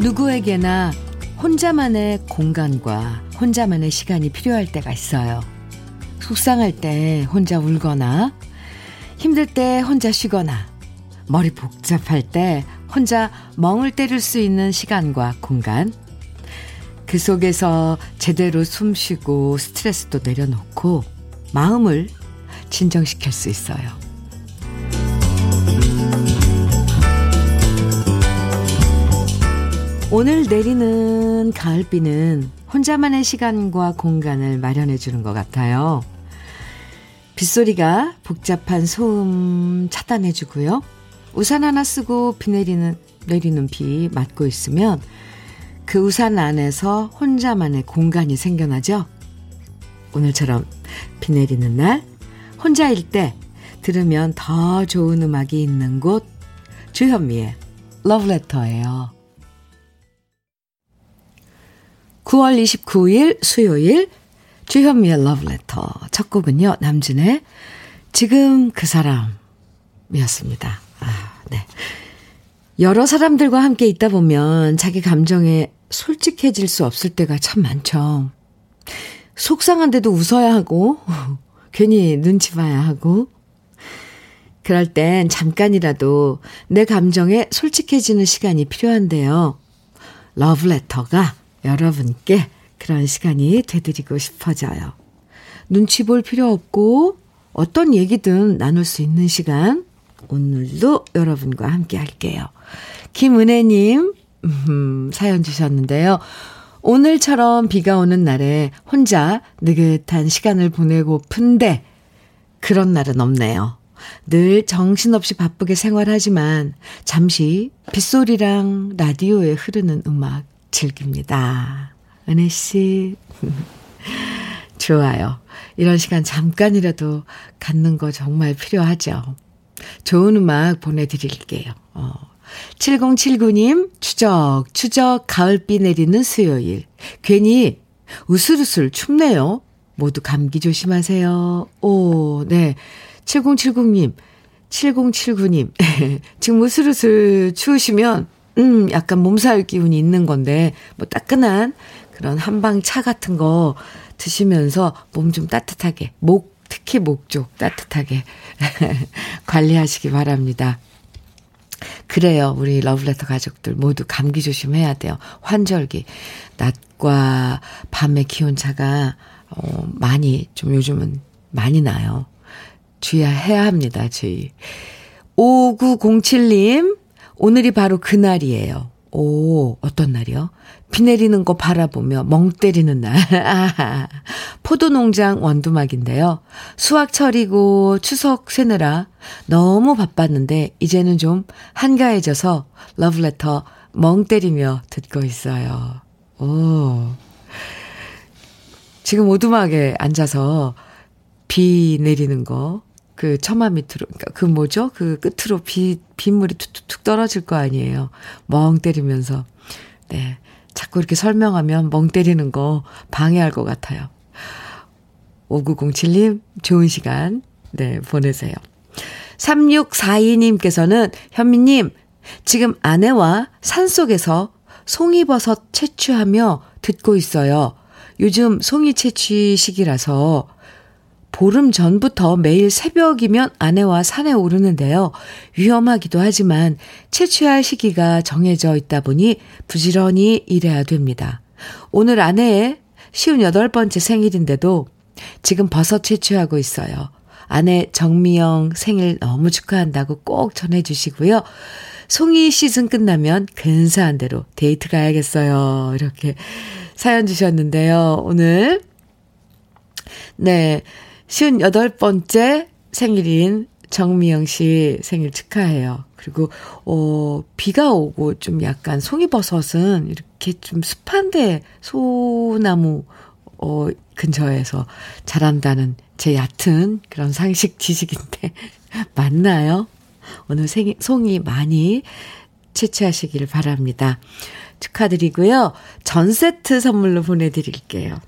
누구에게나 0.00 0.92
혼자만의 1.42 2.20
공간과 2.28 3.22
혼자만의 3.40 3.90
시간이 3.90 4.30
필요할 4.30 4.72
때가 4.72 4.90
있어요. 4.92 5.59
속상할 6.30 6.76
때 6.76 7.24
혼자 7.24 7.58
울거나, 7.58 8.32
힘들 9.16 9.46
때 9.46 9.80
혼자 9.80 10.12
쉬거나, 10.12 10.64
머리 11.26 11.50
복잡할 11.50 12.22
때 12.22 12.64
혼자 12.94 13.32
멍을 13.56 13.90
때릴 13.90 14.20
수 14.20 14.38
있는 14.38 14.70
시간과 14.70 15.34
공간. 15.40 15.92
그 17.04 17.18
속에서 17.18 17.98
제대로 18.18 18.62
숨 18.62 18.94
쉬고 18.94 19.58
스트레스도 19.58 20.20
내려놓고 20.22 21.02
마음을 21.52 22.06
진정시킬 22.70 23.32
수 23.32 23.48
있어요. 23.48 23.90
오늘 30.12 30.44
내리는 30.44 31.52
가을비는 31.52 32.50
혼자만의 32.72 33.24
시간과 33.24 33.94
공간을 33.96 34.58
마련해 34.58 34.96
주는 34.96 35.24
것 35.24 35.32
같아요. 35.32 36.04
빗소리가 37.40 38.16
복잡한 38.22 38.84
소음 38.84 39.88
차단해 39.90 40.30
주고요. 40.30 40.82
우산 41.32 41.64
하나 41.64 41.84
쓰고 41.84 42.36
비 42.38 42.50
내리는, 42.50 42.98
내리는 43.28 43.66
비 43.66 44.10
맞고 44.12 44.46
있으면 44.46 45.00
그 45.86 45.98
우산 46.00 46.38
안에서 46.38 47.06
혼자만의 47.06 47.84
공간이 47.84 48.36
생겨나죠. 48.36 49.06
오늘처럼 50.14 50.66
비 51.20 51.32
내리는 51.32 51.78
날, 51.78 52.04
혼자일 52.62 53.08
때 53.08 53.34
들으면 53.80 54.34
더 54.36 54.84
좋은 54.84 55.22
음악이 55.22 55.62
있는 55.62 55.98
곳, 55.98 56.26
주현미의 56.92 57.54
러브레터예요. 58.04 59.12
9월 62.22 62.62
29일 62.62 63.42
수요일 63.42 64.10
주현미의 64.70 65.24
러브레터 65.24 65.82
첫 66.12 66.30
곡은요. 66.30 66.76
남진의 66.78 67.42
지금 68.12 68.70
그 68.70 68.86
사람이었습니다. 68.86 70.80
아, 71.00 71.32
네. 71.50 71.66
여러 72.78 73.04
사람들과 73.04 73.60
함께 73.60 73.86
있다 73.88 74.08
보면 74.08 74.76
자기 74.76 75.00
감정에 75.00 75.72
솔직해질 75.90 76.68
수 76.68 76.86
없을 76.86 77.10
때가 77.10 77.38
참 77.38 77.64
많죠. 77.64 78.30
속상한데도 79.34 80.08
웃어야 80.08 80.54
하고 80.54 81.00
괜히 81.72 82.16
눈치 82.16 82.52
봐야 82.52 82.78
하고 82.80 83.26
그럴 84.62 84.86
땐 84.86 85.28
잠깐이라도 85.28 86.38
내 86.68 86.84
감정에 86.84 87.48
솔직해지는 87.50 88.24
시간이 88.24 88.66
필요한데요. 88.66 89.58
러브레터가 90.36 91.34
여러분께 91.64 92.48
그런 92.80 93.06
시간이 93.06 93.62
되드리고 93.66 94.18
싶어져요. 94.18 94.94
눈치 95.68 96.02
볼 96.02 96.22
필요 96.22 96.50
없고 96.50 97.18
어떤 97.52 97.94
얘기든 97.94 98.58
나눌 98.58 98.84
수 98.84 99.02
있는 99.02 99.28
시간 99.28 99.84
오늘도 100.28 101.04
여러분과 101.14 101.68
함께 101.68 101.96
할게요. 101.96 102.48
김은혜님 103.12 104.14
음, 104.44 105.10
사연 105.12 105.42
주셨는데요. 105.42 106.18
오늘처럼 106.82 107.68
비가 107.68 107.98
오는 107.98 108.24
날에 108.24 108.70
혼자 108.90 109.42
느긋한 109.60 110.28
시간을 110.28 110.70
보내고픈데 110.70 111.84
그런 112.60 112.92
날은 112.92 113.20
없네요. 113.20 113.76
늘 114.26 114.64
정신없이 114.64 115.34
바쁘게 115.34 115.74
생활하지만 115.74 116.74
잠시 117.04 117.70
빗소리랑 117.92 118.94
라디오에 118.96 119.52
흐르는 119.52 120.04
음악 120.06 120.44
즐깁니다. 120.70 121.89
은혜 122.30 122.48
씨. 122.48 123.16
좋아요. 124.78 125.40
이런 125.76 125.98
시간 125.98 126.22
잠깐이라도 126.22 127.24
갖는 127.58 127.98
거 127.98 128.12
정말 128.12 128.54
필요하죠. 128.54 129.36
좋은 130.04 130.36
음악 130.36 130.80
보내드릴게요. 130.80 131.72
어. 131.94 132.12
7079님, 132.78 133.90
추적, 134.00 134.64
추적, 134.72 135.24
가을비 135.26 135.78
내리는 135.80 136.22
수요일. 136.22 136.84
괜히 137.22 137.80
우슬우슬 138.26 138.90
춥네요. 138.90 139.62
모두 139.94 140.20
감기 140.20 140.60
조심하세요. 140.60 141.68
오, 141.80 142.44
네. 142.48 142.74
7070님, 143.24 144.14
7079님. 144.70 145.70
지금 146.40 146.62
우슬우슬 146.62 147.54
추우시면 147.54 148.26
음, 148.58 148.90
약간 148.90 149.20
몸살 149.20 149.64
기운이 149.64 149.98
있는 149.98 150.26
건데, 150.26 150.74
뭐 150.96 151.06
따끈한 151.06 151.72
그런 152.20 152.36
한방 152.36 152.82
차 152.82 153.00
같은 153.00 153.38
거 153.38 153.74
드시면서 154.18 154.94
몸 155.14 155.32
좀 155.32 155.46
따뜻하게, 155.46 156.12
목, 156.18 156.54
특히 156.68 156.98
목 156.98 157.24
쪽 157.30 157.56
따뜻하게 157.56 158.24
관리하시기 159.46 160.10
바랍니다. 160.10 160.78
그래요. 162.06 162.54
우리 162.58 162.82
러브레터 162.82 163.24
가족들 163.26 163.74
모두 163.74 164.04
감기 164.06 164.42
조심해야 164.42 164.94
돼요. 164.94 165.16
환절기. 165.40 166.04
낮과 166.58 167.62
밤의 167.90 168.24
기온차가, 168.24 169.16
어, 169.48 169.88
많이, 169.94 170.46
좀 170.54 170.74
요즘은 170.74 171.22
많이 171.52 171.80
나요. 171.80 172.26
주의해야 173.00 173.64
합니다, 173.64 174.08
주의. 174.08 174.52
5907님, 175.38 176.98
오늘이 177.36 177.70
바로 177.70 177.96
그날이에요. 177.96 178.90
오, 179.10 179.78
어떤 179.80 180.12
날이요? 180.12 180.50
비 180.90 181.02
내리는 181.02 181.44
거 181.44 181.54
바라보며 181.54 182.24
멍 182.24 182.50
때리는 182.50 183.00
날. 183.00 183.16
포도 184.62 184.88
농장 184.88 185.42
원두막인데요. 185.42 186.40
수확철이고 186.76 187.98
추석 188.00 188.50
새느라 188.50 189.08
너무 189.46 189.94
바빴는데 189.94 190.74
이제는 190.80 191.18
좀 191.18 191.44
한가해져서 191.74 192.66
러브레터 192.96 193.64
멍 193.92 194.24
때리며 194.24 194.82
듣고 194.90 195.20
있어요. 195.20 196.00
오. 196.38 197.08
지금 199.02 199.28
오두막에 199.28 199.96
앉아서 199.98 200.74
비 201.48 201.98
내리는 202.00 202.44
거 202.44 202.90
그 203.20 203.36
처마 203.36 203.68
밑으로, 203.68 204.06
그러니까 204.06 204.30
그 204.32 204.46
뭐죠? 204.46 204.90
그 204.94 205.20
끝으로 205.20 205.60
비, 205.62 206.00
빗물이 206.16 206.54
툭툭툭 206.54 207.04
떨어질 207.04 207.42
거 207.42 207.54
아니에요. 207.54 208.08
멍 208.46 208.78
때리면서. 208.78 209.44
네. 210.08 210.38
자꾸 210.74 210.98
이렇게 210.98 211.14
설명하면 211.14 211.90
멍 211.90 212.08
때리는 212.08 212.52
거 212.52 212.84
방해할 213.10 213.50
것 213.50 213.64
같아요. 213.64 214.08
5907님, 215.48 216.40
좋은 216.62 216.88
시간, 216.88 217.42
네, 217.72 218.00
보내세요. 218.00 218.54
3642님께서는, 219.36 221.12
현미님, 221.32 221.90
지금 222.44 222.74
아내와 222.82 223.48
산속에서 223.60 224.52
송이버섯 224.86 225.72
채취하며 225.72 226.62
듣고 226.82 227.16
있어요. 227.16 227.74
요즘 228.20 228.60
송이 228.60 228.94
채취 228.94 229.56
시기라서 229.56 230.48
보름 231.32 231.72
전부터 231.72 232.36
매일 232.36 232.70
새벽이면 232.70 233.50
아내와 233.58 234.02
산에 234.02 234.32
오르는데요. 234.32 235.12
위험하기도 235.56 236.18
하지만 236.18 236.76
채취할 237.10 237.62
시기가 237.62 238.22
정해져 238.22 238.76
있다 238.76 239.00
보니 239.00 239.36
부지런히 239.68 240.44
일해야 240.46 240.82
됩니다. 240.82 241.40
오늘 241.90 242.20
아내의 242.20 242.78
58번째 243.12 244.00
생일인데도 244.00 244.86
지금 245.42 245.68
버섯 245.68 246.02
채취하고 246.02 246.58
있어요. 246.58 247.10
아내 247.46 247.88
정미영 247.92 248.70
생일 248.76 249.18
너무 249.18 249.50
축하한다고 249.50 250.20
꼭 250.24 250.54
전해주시고요. 250.54 251.42
송이 252.06 252.50
시즌 252.50 252.88
끝나면 252.88 253.46
근사한 253.54 254.18
대로 254.18 254.44
데이트 254.56 254.88
가야겠어요. 254.88 255.92
이렇게 255.94 256.34
사연 256.94 257.26
주셨는데요. 257.26 258.22
오늘, 258.24 258.82
네. 260.36 260.82
58번째 261.30 262.66
생일인 262.92 263.68
정미영 263.88 264.46
씨 264.46 264.98
생일 265.02 265.30
축하해요. 265.30 266.04
그리고, 266.16 266.50
어, 266.84 267.42
비가 267.56 267.92
오고 267.92 268.38
좀 268.40 268.62
약간 268.62 269.00
송이버섯은 269.00 270.08
이렇게 270.08 270.52
좀 270.60 270.82
습한데 270.82 271.62
소나무, 271.80 273.04
어, 273.58 273.88
근처에서 274.16 274.86
자란다는 275.24 275.96
제 276.16 276.34
얕은 276.34 277.00
그런 277.08 277.32
상식 277.32 277.78
지식인데 277.78 278.52
맞나요? 279.14 279.86
오늘 280.48 280.68
생, 280.68 280.92
송이 280.98 281.38
많이 281.38 282.02
채취하시길 282.74 283.46
바랍니다. 283.46 284.20
축하드리고요. 284.80 285.72
전 286.04 286.32
세트 286.32 286.80
선물로 286.80 287.22
보내드릴게요. 287.22 288.18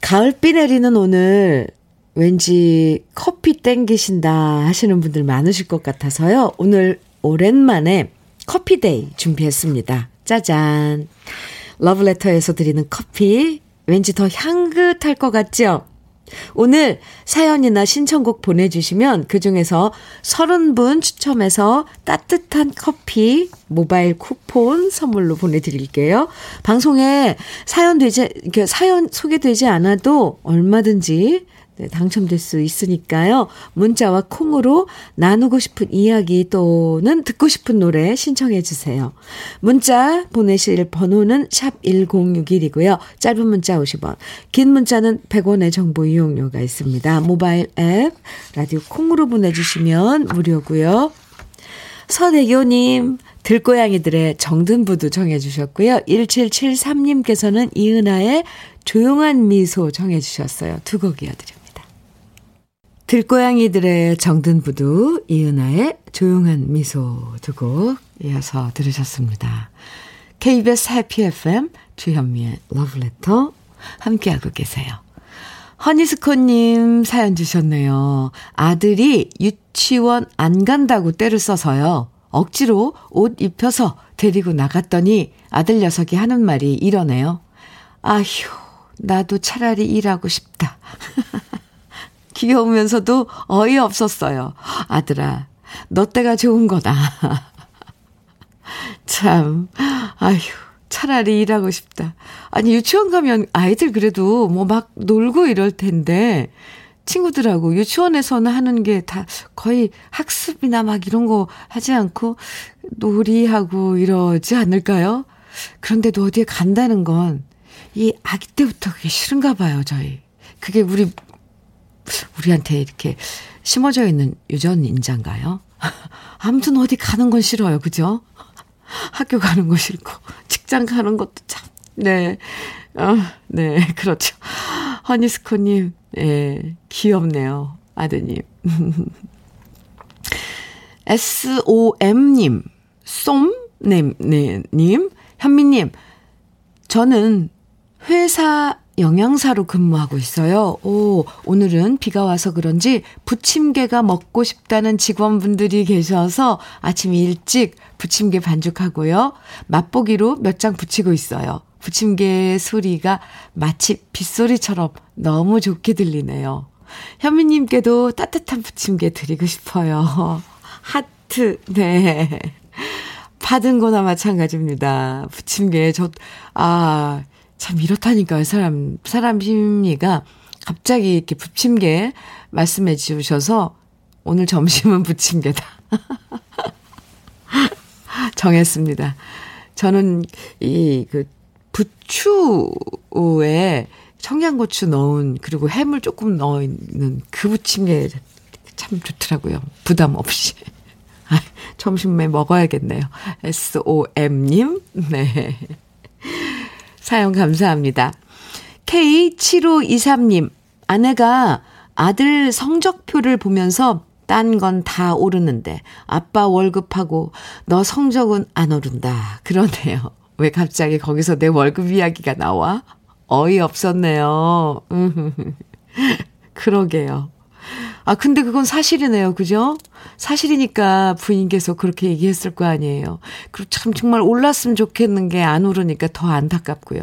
가을비 0.00 0.52
내리는 0.54 0.96
오늘 0.96 1.66
왠지 2.14 3.04
커피 3.14 3.54
땡기신다 3.54 4.32
하시는 4.32 5.00
분들 5.00 5.22
많으실 5.22 5.68
것 5.68 5.82
같아서요. 5.82 6.52
오늘 6.58 7.00
오랜만에 7.22 8.10
커피데이 8.46 9.10
준비했습니다. 9.16 10.08
짜잔. 10.24 11.08
러브레터에서 11.78 12.54
드리는 12.54 12.84
커피 12.90 13.60
왠지 13.86 14.12
더 14.12 14.28
향긋할 14.28 15.14
것 15.14 15.30
같죠? 15.30 15.86
오늘 16.54 17.00
사연이나 17.24 17.84
신청곡 17.84 18.42
보내주시면 18.42 19.26
그중에서 19.26 19.92
30분 20.22 21.02
추첨해서 21.02 21.86
따뜻한 22.04 22.72
커피 22.76 23.50
모바일 23.66 24.16
쿠폰 24.18 24.90
선물로 24.90 25.36
보내드릴게요. 25.36 26.28
방송에 26.62 27.36
사연 27.66 27.98
되지, 27.98 28.28
사연 28.66 29.08
소개되지 29.10 29.66
않아도 29.66 30.38
얼마든지 30.42 31.46
네, 31.78 31.88
당첨될 31.88 32.38
수 32.38 32.60
있으니까요. 32.60 33.46
문자와 33.74 34.24
콩으로 34.28 34.88
나누고 35.14 35.58
싶은 35.60 35.92
이야기 35.92 36.48
또는 36.50 37.22
듣고 37.22 37.46
싶은 37.48 37.78
노래 37.78 38.16
신청해 38.16 38.62
주세요. 38.62 39.12
문자 39.60 40.26
보내실 40.30 40.84
번호는 40.90 41.46
샵 41.50 41.80
1061이고요. 41.82 42.98
짧은 43.20 43.46
문자 43.46 43.78
50원, 43.78 44.16
긴 44.50 44.72
문자는 44.72 45.20
100원의 45.28 45.72
정보 45.72 46.04
이용료가 46.04 46.60
있습니다. 46.60 47.20
모바일 47.20 47.68
앱, 47.78 48.12
라디오 48.56 48.80
콩으로 48.88 49.28
보내주시면 49.28 50.26
무료고요. 50.26 51.12
서대교님, 52.08 53.18
들고양이들의 53.42 54.38
정든부도 54.38 55.10
정해주셨고요. 55.10 56.00
1773님께서는 56.08 57.70
이은아의 57.74 58.44
조용한 58.84 59.48
미소 59.48 59.90
정해주셨어요. 59.90 60.80
두 60.84 60.98
곡 60.98 61.22
이어드립니다. 61.22 61.57
들고양이들의 63.08 64.18
정든 64.18 64.60
부두, 64.60 65.24
이은아의 65.28 65.96
조용한 66.12 66.70
미소 66.70 67.34
두고 67.40 67.96
이어서 68.22 68.70
들으셨습니다. 68.74 69.70
KBS 70.40 70.92
해피 70.92 71.22
FM 71.22 71.70
주현미의 71.96 72.58
러브레터 72.68 73.54
함께하고 74.00 74.50
계세요. 74.50 74.94
허니스코님 75.86 77.04
사연 77.04 77.34
주셨네요. 77.34 78.30
아들이 78.52 79.30
유치원 79.40 80.26
안 80.36 80.66
간다고 80.66 81.10
때를 81.10 81.38
써서요. 81.38 82.10
억지로 82.28 82.92
옷 83.08 83.40
입혀서 83.40 83.96
데리고 84.18 84.52
나갔더니 84.52 85.32
아들 85.48 85.78
녀석이 85.78 86.14
하는 86.14 86.44
말이 86.44 86.74
이러네요. 86.74 87.40
아휴, 88.02 88.24
나도 88.98 89.38
차라리 89.38 89.86
일하고 89.86 90.28
싶다. 90.28 90.76
귀여우면서도 92.42 93.26
어이없었어요. 93.48 94.54
아들아, 94.86 95.48
너 95.88 96.04
때가 96.06 96.36
좋은 96.36 96.68
거다. 96.68 96.94
참, 99.06 99.68
아휴, 100.18 100.38
차라리 100.88 101.40
일하고 101.40 101.70
싶다. 101.70 102.14
아니, 102.50 102.74
유치원 102.74 103.10
가면 103.10 103.46
아이들 103.52 103.90
그래도 103.92 104.48
뭐 104.48 104.64
막 104.64 104.90
놀고 104.94 105.46
이럴 105.48 105.72
텐데, 105.72 106.52
친구들하고 107.06 107.74
유치원에서는 107.74 108.52
하는 108.52 108.82
게 108.82 109.00
다 109.00 109.24
거의 109.56 109.90
학습이나 110.10 110.82
막 110.82 111.06
이런 111.06 111.26
거 111.26 111.48
하지 111.68 111.92
않고 111.92 112.36
놀이하고 112.98 113.96
이러지 113.96 114.54
않을까요? 114.56 115.24
그런데도 115.80 116.22
어디에 116.24 116.44
간다는 116.44 117.02
건 117.04 117.42
이 117.94 118.12
아기 118.22 118.46
때부터 118.48 118.92
그게 118.92 119.08
싫은가 119.08 119.54
봐요, 119.54 119.82
저희. 119.84 120.20
그게 120.60 120.82
우리 120.82 121.10
우리한테 122.38 122.80
이렇게 122.80 123.16
심어져 123.62 124.06
있는 124.06 124.34
유전인자인가요? 124.50 125.60
아무튼 126.38 126.76
어디 126.76 126.96
가는 126.96 127.30
건 127.30 127.40
싫어요. 127.40 127.78
그죠? 127.78 128.22
학교 129.12 129.38
가는 129.38 129.68
거 129.68 129.76
싫고, 129.76 130.10
직장 130.48 130.86
가는 130.86 131.16
것도 131.16 131.34
참, 131.46 131.68
네. 131.94 132.38
어, 132.94 133.16
네, 133.48 133.86
그렇죠. 133.96 134.36
허니스코님, 135.08 135.94
예, 136.18 136.76
귀엽네요. 136.88 137.76
아드님. 137.94 138.38
SOM님, 141.06 142.62
쏨님, 143.04 144.14
네, 144.18 144.62
님, 144.72 145.10
현미님, 145.38 145.92
저는 146.88 147.50
회사 148.08 148.78
영양사로 148.98 149.64
근무하고 149.64 150.16
있어요. 150.18 150.76
오, 150.82 151.24
오늘은 151.44 151.98
비가 151.98 152.24
와서 152.24 152.52
그런지 152.52 153.02
부침개가 153.24 154.02
먹고 154.02 154.44
싶다는 154.44 154.98
직원분들이 154.98 155.84
계셔서 155.84 156.58
아침 156.80 157.14
일찍 157.14 157.76
부침개 157.98 158.40
반죽하고요. 158.40 159.32
맛보기로 159.66 160.36
몇 160.36 160.58
장 160.58 160.74
붙이고 160.74 161.12
있어요. 161.12 161.60
부침개 161.78 162.58
소리가 162.58 163.20
마치 163.52 164.02
빗소리처럼 164.12 164.90
너무 165.14 165.60
좋게 165.60 165.92
들리네요. 165.92 166.66
현미님께도 167.20 168.12
따뜻한 168.12 168.62
부침개 168.62 169.10
드리고 169.10 169.46
싶어요. 169.46 170.42
하트, 170.82 171.60
네. 171.68 172.40
받은 173.38 173.78
거나 173.78 174.02
마찬가지입니다. 174.02 175.28
부침개, 175.30 175.92
저, 175.92 176.10
아, 176.54 177.22
참 177.58 177.80
이렇다니까요, 177.80 178.44
사람, 178.44 178.98
사람 179.04 179.40
심리가 179.40 180.24
갑자기 180.64 181.16
이렇게 181.16 181.34
부침개 181.34 182.12
말씀해 182.50 182.96
주셔서 182.96 183.76
오늘 184.24 184.46
점심은 184.46 185.02
부침개다. 185.04 185.64
정했습니다. 188.36 189.16
저는 189.74 190.24
이 190.60 191.06
그 191.10 191.24
부추에 191.72 193.86
청양고추 194.18 194.88
넣은 194.88 195.38
그리고 195.40 195.70
해물 195.70 196.00
조금 196.00 196.36
넣어 196.36 196.62
있는 196.62 197.20
그 197.30 197.48
부침개 197.48 198.08
참 198.74 199.00
좋더라고요. 199.00 199.60
부담 199.84 200.16
없이. 200.16 200.54
아, 201.30 201.40
점심에 201.76 202.26
먹어야겠네요. 202.28 203.02
SOM님, 203.44 204.80
네. 205.10 205.56
사연 207.08 207.32
감사합니다. 207.32 208.12
K7523님, 208.84 210.50
아내가 210.86 211.62
아들 211.94 212.52
성적표를 212.52 213.38
보면서 213.38 214.04
딴 214.26 214.58
건 214.58 214.82
다 214.84 215.14
오르는데 215.14 215.80
아빠 216.06 216.46
월급하고 216.46 217.32
너 217.64 217.82
성적은 217.82 218.44
안 218.52 218.72
오른다. 218.72 219.40
그러네요. 219.42 220.10
왜 220.36 220.50
갑자기 220.50 220.98
거기서 220.98 221.36
내 221.36 221.46
월급 221.46 221.90
이야기가 221.90 222.34
나와? 222.34 222.82
어이없었네요. 223.28 224.82
그러게요. 226.52 227.30
아, 228.04 228.14
근데 228.14 228.42
그건 228.42 228.64
사실이네요. 228.64 229.34
그죠? 229.34 229.76
사실이니까 230.16 231.14
부인께서 231.14 231.74
그렇게 231.74 232.08
얘기했을 232.08 232.52
거 232.54 232.64
아니에요. 232.64 233.18
그리고 233.50 233.68
참 233.70 233.92
정말 233.94 234.20
올랐으면 234.22 234.76
좋겠는 234.76 235.28
게 235.28 235.42
안 235.42 235.64
오르니까 235.66 236.08
더 236.12 236.28
안타깝고요. 236.28 237.02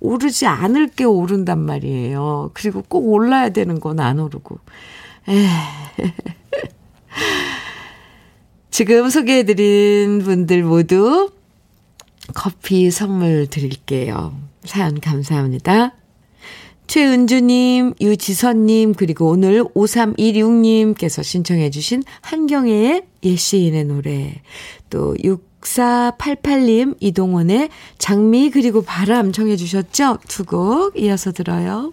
오르지 0.00 0.46
않을 0.46 0.88
게 0.88 1.04
오른단 1.04 1.58
말이에요. 1.60 2.50
그리고 2.54 2.82
꼭 2.88 3.08
올라야 3.08 3.50
되는 3.50 3.80
건 3.80 4.00
안 4.00 4.18
오르고. 4.18 4.58
에 5.28 5.46
지금 8.70 9.10
소개해드린 9.10 10.22
분들 10.24 10.62
모두 10.62 11.30
커피 12.34 12.90
선물 12.90 13.46
드릴게요. 13.48 14.34
사연 14.64 15.00
감사합니다. 15.00 15.92
최은주님, 16.90 17.94
유지선님, 18.00 18.94
그리고 18.94 19.28
오늘 19.28 19.62
5316님께서 19.62 21.22
신청해주신 21.22 22.02
한경애의 22.20 23.02
예시인의 23.22 23.84
노래, 23.84 24.42
또 24.90 25.14
6488님, 25.14 26.96
이동원의 26.98 27.68
장미 27.98 28.50
그리고 28.50 28.82
바람 28.82 29.30
청해주셨죠? 29.30 30.18
두 30.26 30.44
곡 30.44 30.98
이어서 30.98 31.30
들어요. 31.30 31.92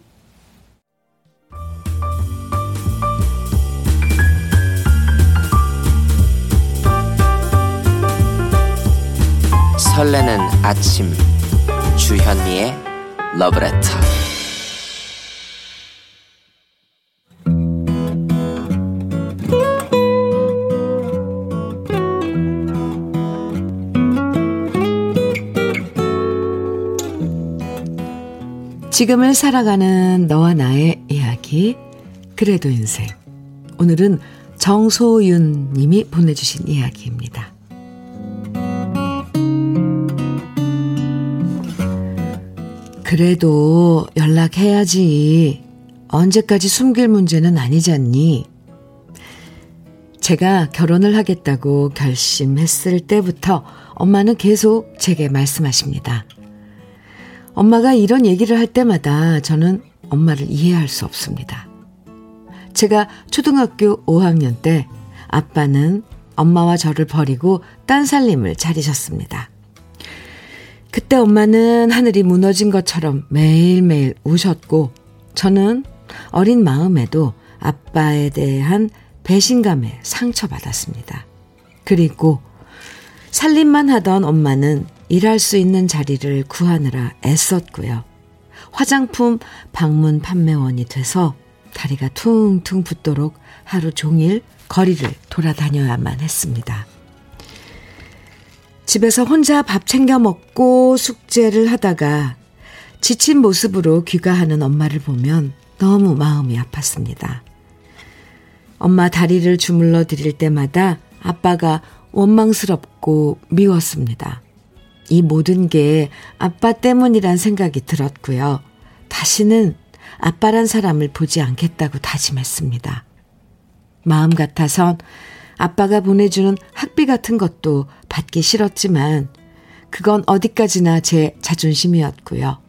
설레는 9.78 10.40
아침 10.64 11.14
주현미의 11.98 12.74
러브레터 13.38 14.17
지금을 28.98 29.36
살아가는 29.36 30.26
너와 30.26 30.56
나의 30.56 31.04
이야기, 31.08 31.78
그래도 32.36 32.68
인생. 32.68 33.06
오늘은 33.78 34.20
정소윤 34.58 35.74
님이 35.74 36.04
보내주신 36.06 36.68
이야기입니다. 36.68 37.54
그래도 43.04 44.08
연락해야지. 44.18 45.62
언제까지 46.08 46.68
숨길 46.68 47.08
문제는 47.08 47.60
아니잖니. 47.60 48.46
제가 50.20 50.72
결혼을 50.72 51.16
하겠다고 51.16 51.90
결심했을 51.90 53.02
때부터 53.02 53.64
엄마는 53.94 54.38
계속 54.38 54.96
제게 54.98 55.30
말씀하십니다. 55.30 56.26
엄마가 57.58 57.96
이런 57.96 58.28
얘기를 58.28 58.60
할 58.60 58.68
때마다 58.68 59.40
저는 59.40 59.82
엄마를 60.10 60.46
이해할 60.48 60.88
수 60.88 61.06
없습니다. 61.06 61.68
제가 62.74 63.10
초등학교 63.32 64.06
5학년 64.06 64.62
때 64.62 64.88
아빠는 65.28 66.04
엄마와 66.36 66.78
저를 66.78 67.06
버리고 67.06 67.64
딴 67.88 68.06
살림을 68.06 68.58
차리셨습니다. 68.58 69.50
그때 70.92 71.16
엄마는 71.16 71.90
하늘이 71.90 72.22
무너진 72.22 72.70
것처럼 72.70 73.26
매일매일 73.30 74.14
우셨고 74.24 74.92
저는 75.34 75.84
어린 76.30 76.64
마음에도 76.64 77.34
아빠에 77.60 78.30
대한 78.30 78.92
배신감에 79.24 80.02
상처받았습니다. 80.04 81.26
그리고 81.84 82.40
살림만 83.32 83.90
하던 83.90 84.26
엄마는 84.26 84.86
일할 85.10 85.40
수 85.40 85.58
있는 85.58 85.88
자리를 85.88 86.44
구하느라 86.48 87.14
애썼고요. 87.26 88.04
화장품 88.72 89.40
방문 89.72 90.20
판매원이 90.20 90.86
돼서 90.86 91.36
다리가 91.74 92.10
퉁퉁 92.10 92.84
붓도록 92.84 93.36
하루 93.64 93.92
종일 93.92 94.44
거리를 94.68 95.10
돌아다녀야만 95.30 96.20
했습니다. 96.20 96.86
집에서 98.86 99.24
혼자 99.24 99.62
밥 99.62 99.86
챙겨 99.86 100.18
먹고 100.18 100.98
숙제를 100.98 101.72
하다가 101.72 102.36
지친 103.02 103.40
모습으로 103.40 104.04
귀가하는 104.04 104.62
엄마를 104.62 105.00
보면 105.00 105.54
너무 105.78 106.16
마음이 106.16 106.58
아팠습니다. 106.58 107.42
엄마 108.80 109.10
다리를 109.10 109.58
주물러 109.58 110.06
드릴 110.06 110.34
때마다 110.34 111.00
아빠가 111.22 111.82
원망스럽고 112.12 113.40
미웠습니다. 113.50 114.42
이 115.10 115.22
모든 115.22 115.70
게 115.70 116.10
아빠 116.38 116.74
때문이란 116.74 117.38
생각이 117.38 117.82
들었고요. 117.82 118.62
다시는 119.08 119.76
아빠란 120.20 120.66
사람을 120.66 121.10
보지 121.10 121.42
않겠다고 121.42 122.00
다짐했습니다. 122.00 123.06
마음 124.04 124.30
같아선 124.30 124.98
아빠가 125.58 126.02
보내주는 126.02 126.56
학비 126.74 127.06
같은 127.06 127.38
것도 127.38 127.88
받기 128.10 128.42
싫었지만 128.42 129.30
그건 129.90 130.24
어디까지나 130.28 131.00
제 131.00 131.36
자존심이었고요. 131.42 132.60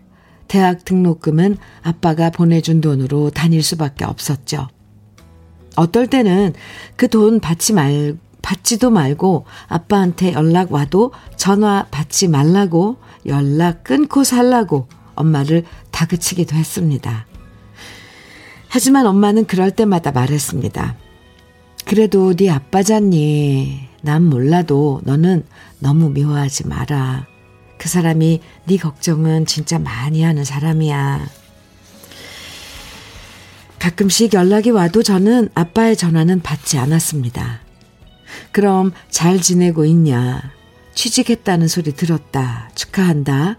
대학 0.46 0.84
등록금은 0.84 1.58
아빠가 1.82 2.30
보내준 2.30 2.80
돈으로 2.80 3.30
다닐 3.30 3.62
수밖에 3.62 4.04
없었죠. 4.04 4.68
어떨 5.76 6.06
때는 6.06 6.54
그 6.96 7.08
돈 7.08 7.40
받지 7.40 7.72
말, 7.72 8.16
받지도 8.48 8.88
말고 8.88 9.44
아빠한테 9.66 10.32
연락 10.32 10.72
와도 10.72 11.12
전화 11.36 11.86
받지 11.90 12.28
말라고 12.28 12.96
연락 13.26 13.84
끊고 13.84 14.24
살라고 14.24 14.88
엄마를 15.14 15.64
다그치기도 15.90 16.56
했습니다. 16.56 17.26
하지만 18.68 19.06
엄마는 19.06 19.44
그럴 19.44 19.70
때마다 19.70 20.12
말했습니다. 20.12 20.96
그래도 21.84 22.34
네 22.34 22.48
아빠잖니. 22.48 23.86
난 24.00 24.24
몰라도 24.24 25.02
너는 25.04 25.44
너무 25.78 26.08
미워하지 26.08 26.68
마라. 26.68 27.26
그 27.76 27.86
사람이 27.90 28.40
네 28.64 28.76
걱정은 28.78 29.44
진짜 29.44 29.78
많이 29.78 30.22
하는 30.22 30.44
사람이야. 30.44 31.26
가끔씩 33.78 34.32
연락이 34.32 34.70
와도 34.70 35.02
저는 35.02 35.50
아빠의 35.54 35.96
전화는 35.98 36.40
받지 36.40 36.78
않았습니다. 36.78 37.67
그럼 38.52 38.92
잘 39.10 39.40
지내고 39.40 39.84
있냐? 39.84 40.42
취직했다는 40.94 41.68
소리 41.68 41.92
들었다. 41.92 42.70
축하한다. 42.74 43.58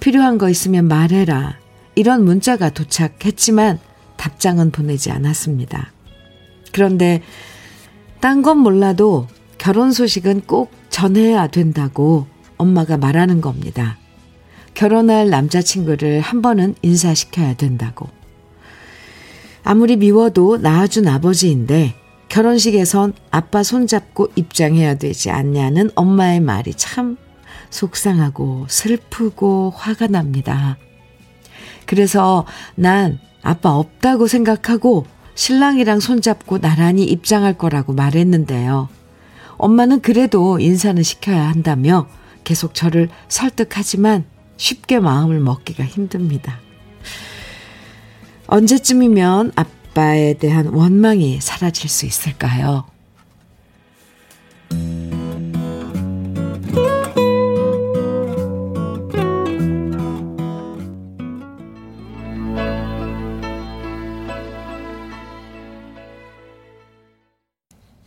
필요한 0.00 0.38
거 0.38 0.48
있으면 0.48 0.86
말해라. 0.88 1.58
이런 1.94 2.24
문자가 2.24 2.70
도착했지만 2.70 3.78
답장은 4.16 4.70
보내지 4.70 5.10
않았습니다. 5.10 5.92
그런데 6.72 7.22
딴 8.20 8.42
건 8.42 8.58
몰라도 8.58 9.26
결혼 9.58 9.92
소식은 9.92 10.42
꼭 10.42 10.70
전해야 10.90 11.46
된다고 11.48 12.26
엄마가 12.56 12.96
말하는 12.96 13.40
겁니다. 13.40 13.98
결혼할 14.74 15.30
남자친구를 15.30 16.20
한 16.20 16.42
번은 16.42 16.74
인사시켜야 16.82 17.54
된다고. 17.54 18.08
아무리 19.64 19.96
미워도 19.96 20.58
낳아준 20.58 21.08
아버지인데 21.08 21.94
결혼식에선 22.28 23.14
아빠 23.30 23.62
손잡고 23.62 24.32
입장해야 24.34 24.96
되지 24.96 25.30
않냐는 25.30 25.90
엄마의 25.94 26.40
말이 26.40 26.74
참 26.74 27.16
속상하고 27.70 28.66
슬프고 28.68 29.72
화가 29.74 30.08
납니다. 30.08 30.76
그래서 31.86 32.44
난 32.74 33.18
아빠 33.42 33.74
없다고 33.74 34.26
생각하고 34.26 35.06
신랑이랑 35.34 36.00
손잡고 36.00 36.58
나란히 36.58 37.04
입장할 37.04 37.56
거라고 37.56 37.92
말했는데요. 37.92 38.88
엄마는 39.58 40.00
그래도 40.00 40.58
인사는 40.58 41.02
시켜야 41.02 41.48
한다며 41.48 42.08
계속 42.44 42.74
저를 42.74 43.08
설득하지만 43.28 44.24
쉽게 44.56 44.98
마음을 45.00 45.40
먹기가 45.40 45.84
힘듭니다. 45.84 46.58
언제쯤이면 48.46 49.52
아빠에 49.96 50.34
대한 50.34 50.66
원망이 50.66 51.40
사라질 51.40 51.88
수 51.88 52.04
있을까요? 52.04 52.84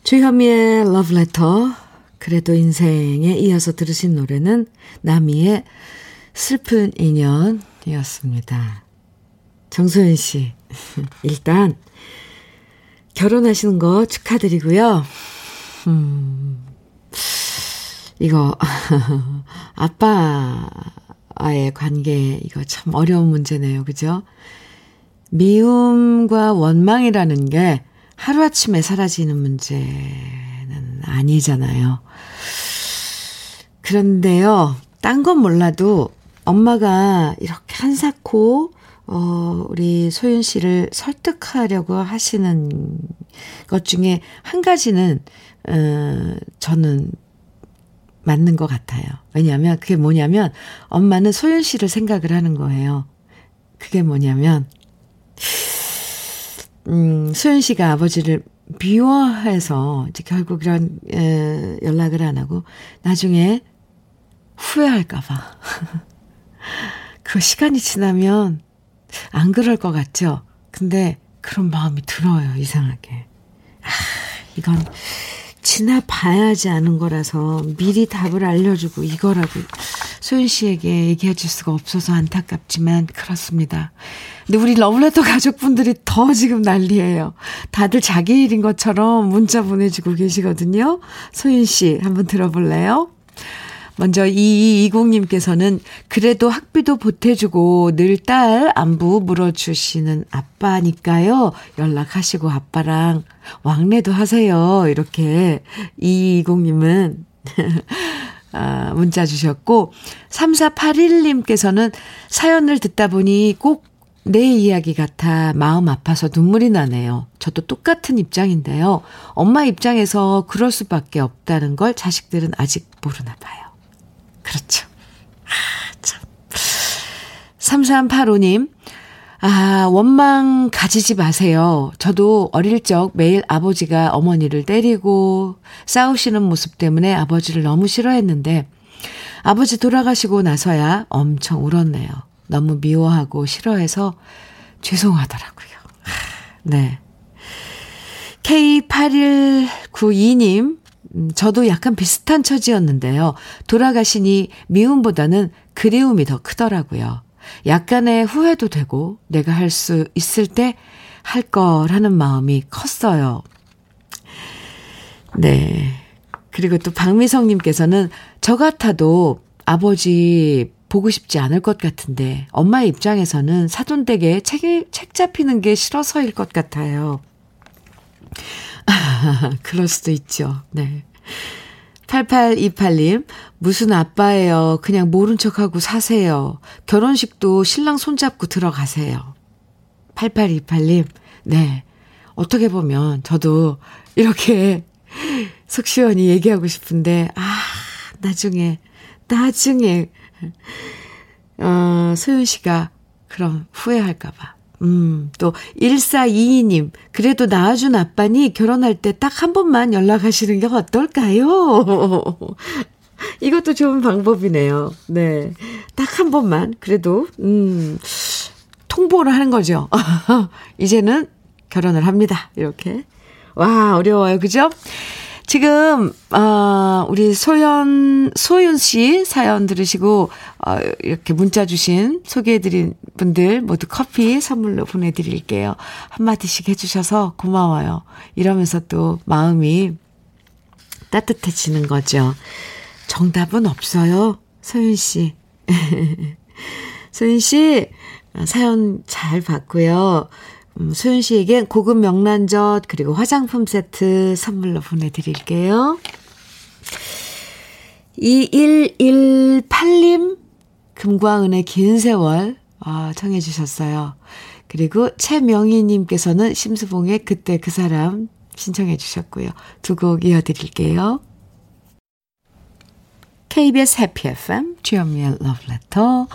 주현미의 0.04 0.94
러브레터 0.94 1.72
그래도 2.20 2.54
인생에 2.54 3.36
이어서 3.40 3.72
들으신 3.72 4.14
노래는 4.14 4.68
나미의 5.02 5.64
슬픈 6.36 6.92
인연이었습니다. 6.98 8.84
정소연 9.72 10.16
씨, 10.16 10.54
일단 11.24 11.76
결혼하시는 13.14 13.80
거 13.80 14.06
축하드리고요. 14.06 15.04
음, 15.88 16.66
이거 18.20 18.56
아빠와의 19.76 21.74
관계 21.74 22.40
이거 22.44 22.64
참 22.64 22.94
어려운 22.94 23.28
문제네요. 23.30 23.84
그죠? 23.84 24.24
미움과 25.32 26.54
원망이라는 26.54 27.50
게 27.50 27.84
하루아침에 28.16 28.82
사라지는 28.82 29.38
문제는 29.38 31.02
아니잖아요. 31.04 32.00
그런데요, 33.82 34.76
딴 35.02 35.24
건 35.24 35.38
몰라도 35.40 36.10
엄마가 36.46 37.36
이렇게 37.40 37.76
한사코 37.76 38.72
어, 39.12 39.66
우리 39.68 40.12
소윤 40.12 40.44
씨를 40.44 40.90
설득하려고 40.92 41.96
하시는 41.96 42.70
것 43.68 43.84
중에 43.84 44.22
한 44.44 44.62
가지는, 44.62 45.20
어, 45.68 46.36
저는 46.60 47.12
맞는 48.22 48.56
것 48.56 48.68
같아요. 48.68 49.06
왜냐하면 49.34 49.80
그게 49.80 49.96
뭐냐면 49.96 50.52
엄마는 50.90 51.32
소윤 51.32 51.64
씨를 51.64 51.90
생각을 51.90 52.32
하는 52.32 52.54
거예요. 52.54 53.08
그게 53.80 54.04
뭐냐면, 54.04 54.68
음, 56.88 57.34
소윤 57.34 57.62
씨가 57.62 57.92
아버지를 57.94 58.44
미워해서 58.80 60.06
이제 60.10 60.24
결국 60.24 60.62
이런, 60.62 61.00
에, 61.12 61.80
연락을 61.82 62.22
안 62.22 62.38
하고 62.38 62.64
나중에 63.02 63.62
후회할까봐. 64.56 65.58
그 67.24 67.40
시간이 67.40 67.80
지나면 67.80 68.62
안 69.32 69.52
그럴 69.52 69.78
것 69.78 69.92
같죠? 69.92 70.44
근데 70.72 71.18
그런 71.42 71.70
마음이 71.70 72.02
들어요, 72.06 72.56
이상하게. 72.56 73.26
아, 73.82 73.90
이건 74.58 74.86
지나봐야지 75.62 76.70
아는 76.70 76.98
거라서 76.98 77.64
미리 77.78 78.06
답을 78.06 78.44
알려주고 78.44 79.04
이거라도 79.04 79.60
소윤 80.20 80.48
씨에게 80.48 81.08
얘기해 81.08 81.34
줄 81.34 81.50
수가 81.50 81.72
없어서 81.72 82.14
안타깝지만 82.14 83.08
그렇습니다. 83.08 83.92
근데 84.46 84.58
우리 84.58 84.76
러브레터 84.76 85.22
가족분들이 85.22 85.96
더 86.06 86.34
지금 86.34 86.62
난리예요. 86.62 87.34
다들 87.72 88.02
자기 88.02 88.44
일인 88.44 88.62
것처럼 88.62 89.30
문자 89.30 89.62
보내주고 89.62 90.16
계시거든요. 90.16 91.00
소윤 91.32 91.66
씨 91.66 92.00
한번 92.02 92.26
들어볼래요? 92.26 93.10
먼저 94.00 94.24
2220님께서는 94.24 95.82
그래도 96.08 96.50
학비도 96.50 96.96
보태주고 96.96 97.92
늘 97.96 98.18
딸 98.26 98.72
안부 98.76 99.22
물어주시는 99.26 100.26
아빠니까요. 100.32 101.52
연락하시고 101.78 102.50
아빠랑 102.50 103.24
왕래도 103.64 104.12
하세요. 104.12 104.86
이렇게 104.88 105.62
2220님은 106.02 107.18
아, 108.54 108.94
문자 108.96 109.26
주셨고 109.26 109.92
3481님께서는 110.30 111.92
사연을 112.30 112.80
듣다 112.80 113.08
보니 113.08 113.56
꼭 113.60 113.90
내 114.24 114.42
이야기 114.44 114.94
같아 114.94 115.54
마음 115.54 115.90
아파서 115.90 116.30
눈물이 116.32 116.70
나네요. 116.70 117.28
저도 117.40 117.64
똑같은 117.64 118.20
입장인데요. 118.20 119.02
엄마 119.30 119.64
입장에서 119.66 120.46
그럴 120.48 120.72
수밖에 120.72 121.20
없다는 121.20 121.76
걸 121.76 121.96
자식들은 121.96 122.52
아직 122.58 122.88
모르나 123.02 123.36
봐요. 123.40 123.69
그렇죠. 124.44 124.88
아, 125.46 125.94
참. 126.02 126.22
3385님, 127.60 128.70
아, 129.42 129.88
원망 129.90 130.70
가지지 130.72 131.16
마세요. 131.16 131.92
저도 131.98 132.50
어릴 132.52 132.82
적 132.82 133.12
매일 133.14 133.42
아버지가 133.48 134.10
어머니를 134.12 134.64
때리고 134.64 135.56
싸우시는 135.86 136.42
모습 136.42 136.78
때문에 136.78 137.14
아버지를 137.14 137.64
너무 137.64 137.88
싫어했는데 137.88 138.68
아버지 139.44 139.80
돌아가시고 139.80 140.42
나서야 140.42 141.06
엄청 141.08 141.64
울었네요. 141.64 142.10
너무 142.48 142.80
미워하고 142.82 143.46
싫어해서 143.46 144.16
죄송하더라고요. 144.82 145.70
네. 146.64 147.00
K8192님, 148.44 150.79
음, 151.16 151.30
저도 151.34 151.68
약간 151.68 151.96
비슷한 151.96 152.44
처지였는데요. 152.44 153.36
돌아가시니 153.68 154.50
미움보다는 154.68 155.52
그리움이 155.74 156.26
더 156.26 156.40
크더라고요. 156.42 157.22
약간의 157.66 158.26
후회도 158.26 158.68
되고 158.68 159.18
내가 159.28 159.52
할 159.52 159.70
수 159.70 160.06
있을 160.16 160.48
때 160.48 160.76
할 161.24 161.44
거라는 161.44 162.14
마음이 162.14 162.64
컸어요. 162.70 163.44
네. 165.38 165.92
그리고 166.52 166.78
또 166.78 166.92
박미성님께서는 166.92 168.10
저 168.42 168.58
같아도 168.58 169.42
아버지 169.66 170.72
보고 170.90 171.12
싶지 171.12 171.38
않을 171.38 171.60
것 171.60 171.78
같은데 171.78 172.48
엄마 172.52 172.82
입장에서는 172.82 173.68
사돈댁에 173.68 174.40
책, 174.42 174.92
책 174.92 175.14
잡히는 175.14 175.62
게 175.62 175.76
싫어서일 175.76 176.32
것 176.32 176.52
같아요. 176.52 177.22
그럴 179.64 179.88
수도 179.88 180.12
있죠. 180.12 180.62
네. 180.72 181.04
8828님, 182.08 183.26
무슨 183.60 183.94
아빠예요. 183.94 184.80
그냥 184.82 185.12
모른 185.12 185.38
척하고 185.38 185.80
사세요. 185.80 186.60
결혼식도 186.88 187.64
신랑 187.64 187.98
손잡고 187.98 188.48
들어가세요. 188.48 189.36
8828님, 190.16 191.06
네. 191.44 191.84
어떻게 192.34 192.68
보면 192.68 193.22
저도 193.24 193.78
이렇게 194.16 194.86
속 195.68 195.86
시원히 195.86 196.30
얘기하고 196.30 196.68
싶은데, 196.68 197.30
아, 197.36 197.60
나중에, 198.20 198.80
나중에, 199.28 200.10
어, 201.58 202.14
소윤 202.18 202.46
씨가 202.46 202.90
그럼 203.28 203.68
후회할까봐. 203.72 204.59
음, 204.82 205.32
또 205.40 205.54
1422님, 205.82 206.92
그래도 207.12 207.46
낳아준 207.48 207.96
아빠니 207.96 208.54
결혼할 208.54 208.96
때 208.96 209.12
딱 209.12 209.32
한 209.42 209.54
번만 209.54 209.94
연락하시는 209.94 210.60
게 210.60 210.68
어떨까요? 210.68 211.86
이것도 213.42 213.74
좋은 213.74 214.02
방법이네요. 214.02 214.94
네. 215.08 215.54
딱 215.96 216.20
한 216.20 216.32
번만, 216.32 216.74
그래도, 216.80 217.28
음, 217.40 217.98
통보를 218.88 219.34
하는 219.34 219.50
거죠. 219.50 219.90
이제는 220.78 221.28
결혼을 221.70 222.06
합니다. 222.08 222.50
이렇게. 222.56 223.04
와, 223.56 223.96
어려워요. 223.98 224.40
그죠? 224.40 224.70
지금, 225.50 226.14
어, 226.30 227.08
우리 227.10 227.34
소연, 227.34 228.34
소윤 228.36 228.78
씨 228.78 229.26
사연 229.26 229.66
들으시고, 229.66 230.30
어, 230.68 230.78
이렇게 231.00 231.34
문자 231.34 231.66
주신 231.66 232.22
소개해드린 232.24 232.94
분들 233.18 233.62
모두 233.62 233.88
커피 233.90 234.40
선물로 234.42 234.86
보내드릴게요. 234.86 235.76
한 236.10 236.24
마디씩 236.24 236.70
해주셔서 236.70 237.34
고마워요. 237.36 238.04
이러면서 238.36 238.80
또 238.82 239.18
마음이 239.26 239.98
따뜻해지는 241.10 241.88
거죠. 241.88 242.36
정답은 243.08 243.66
없어요. 243.66 244.38
소윤 244.62 244.96
씨. 244.96 245.34
소윤 247.12 247.40
씨, 247.40 247.90
사연 248.46 249.02
잘 249.08 249.42
봤고요. 249.42 250.30
음, 250.80 250.94
소연 250.94 251.22
씨에겐 251.22 251.66
고급 251.68 251.98
명란젓 251.98 252.84
그리고 252.88 253.14
화장품 253.14 253.66
세트 253.66 254.36
선물로 254.36 254.80
보내드릴게요. 254.82 255.98
2118님 258.18 260.38
금과 260.94 261.44
은의 261.44 261.64
긴 261.64 262.00
세월 262.00 262.58
아, 262.80 263.14
청해 263.16 263.40
주셨어요. 263.40 264.16
그리고 264.68 265.10
최명희님께서는 265.18 266.54
심수봉의 266.54 267.26
그때 267.26 267.58
그 267.58 267.72
사람 267.72 268.28
신청해 268.56 268.98
주셨고요. 268.98 269.50
두 269.82 269.96
곡 269.96 270.26
이어드릴게요. 270.26 271.22
KBS 273.50 274.02
해피 274.02 274.28
FM 274.30 274.76
주현미의 274.84 275.38
러브레터 275.40 276.28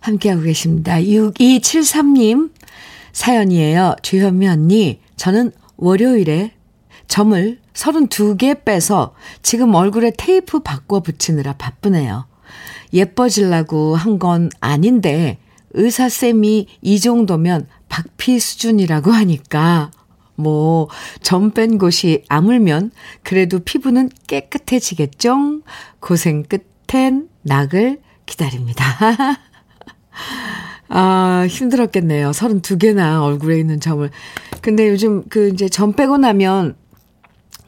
함께하고 0.00 0.42
계십니다. 0.42 0.96
6273님 0.96 2.50
사연이에요. 3.12 3.96
주현미 4.02 4.48
언니, 4.48 5.00
저는 5.16 5.52
월요일에 5.76 6.52
점을 7.08 7.58
32개 7.74 8.64
빼서 8.64 9.14
지금 9.42 9.74
얼굴에 9.74 10.12
테이프 10.16 10.60
바꿔 10.60 11.00
붙이느라 11.00 11.54
바쁘네요. 11.54 12.26
예뻐지려고 12.92 13.96
한 13.96 14.18
건 14.18 14.50
아닌데 14.60 15.38
의사쌤이 15.72 16.66
이 16.82 17.00
정도면 17.00 17.66
박피 17.88 18.38
수준이라고 18.38 19.10
하니까 19.10 19.90
뭐 20.36 20.88
점 21.22 21.50
뺀 21.52 21.78
곳이 21.78 22.24
아물면 22.28 22.90
그래도 23.22 23.58
피부는 23.60 24.10
깨끗해지겠죠? 24.26 25.60
고생 26.00 26.44
끝엔 26.44 27.28
낙을 27.42 28.00
기다립니다. 28.26 28.84
아, 30.94 31.46
힘들었겠네요. 31.48 32.32
32개나 32.32 33.22
얼굴에 33.22 33.58
있는 33.58 33.80
점을. 33.80 34.08
근데 34.60 34.90
요즘 34.90 35.26
그 35.30 35.48
이제 35.48 35.66
점 35.66 35.94
빼고 35.94 36.18
나면 36.18 36.76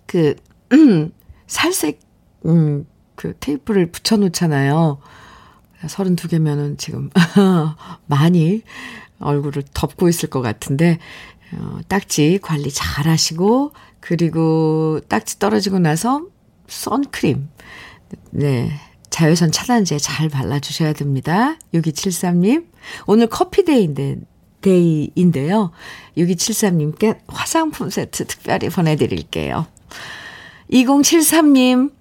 그, 0.04 0.34
음, 0.72 1.10
살색, 1.48 2.00
음, 2.44 2.86
그 3.14 3.34
테이프를 3.40 3.90
붙여놓잖아요. 3.90 4.98
32개면은 5.86 6.76
지금 6.76 7.08
많이 8.06 8.62
얼굴을 9.20 9.62
덮고 9.72 10.10
있을 10.10 10.28
것 10.28 10.42
같은데, 10.42 10.98
어, 11.54 11.78
딱지 11.88 12.38
관리 12.42 12.70
잘 12.70 13.08
하시고, 13.08 13.72
그리고 14.00 15.00
딱지 15.08 15.38
떨어지고 15.38 15.78
나서 15.78 16.26
선크림. 16.66 17.48
네. 18.32 18.70
자외선 19.14 19.52
차단제 19.52 19.98
잘 19.98 20.28
발라주셔야 20.28 20.92
됩니다. 20.92 21.56
6273님. 21.72 22.66
오늘 23.06 23.28
커피데이인데, 23.28 24.16
데이인데요. 24.60 25.70
6273님께 26.16 27.18
화장품 27.28 27.90
세트 27.90 28.26
특별히 28.26 28.68
보내드릴게요. 28.70 29.68
2073님 30.72 31.92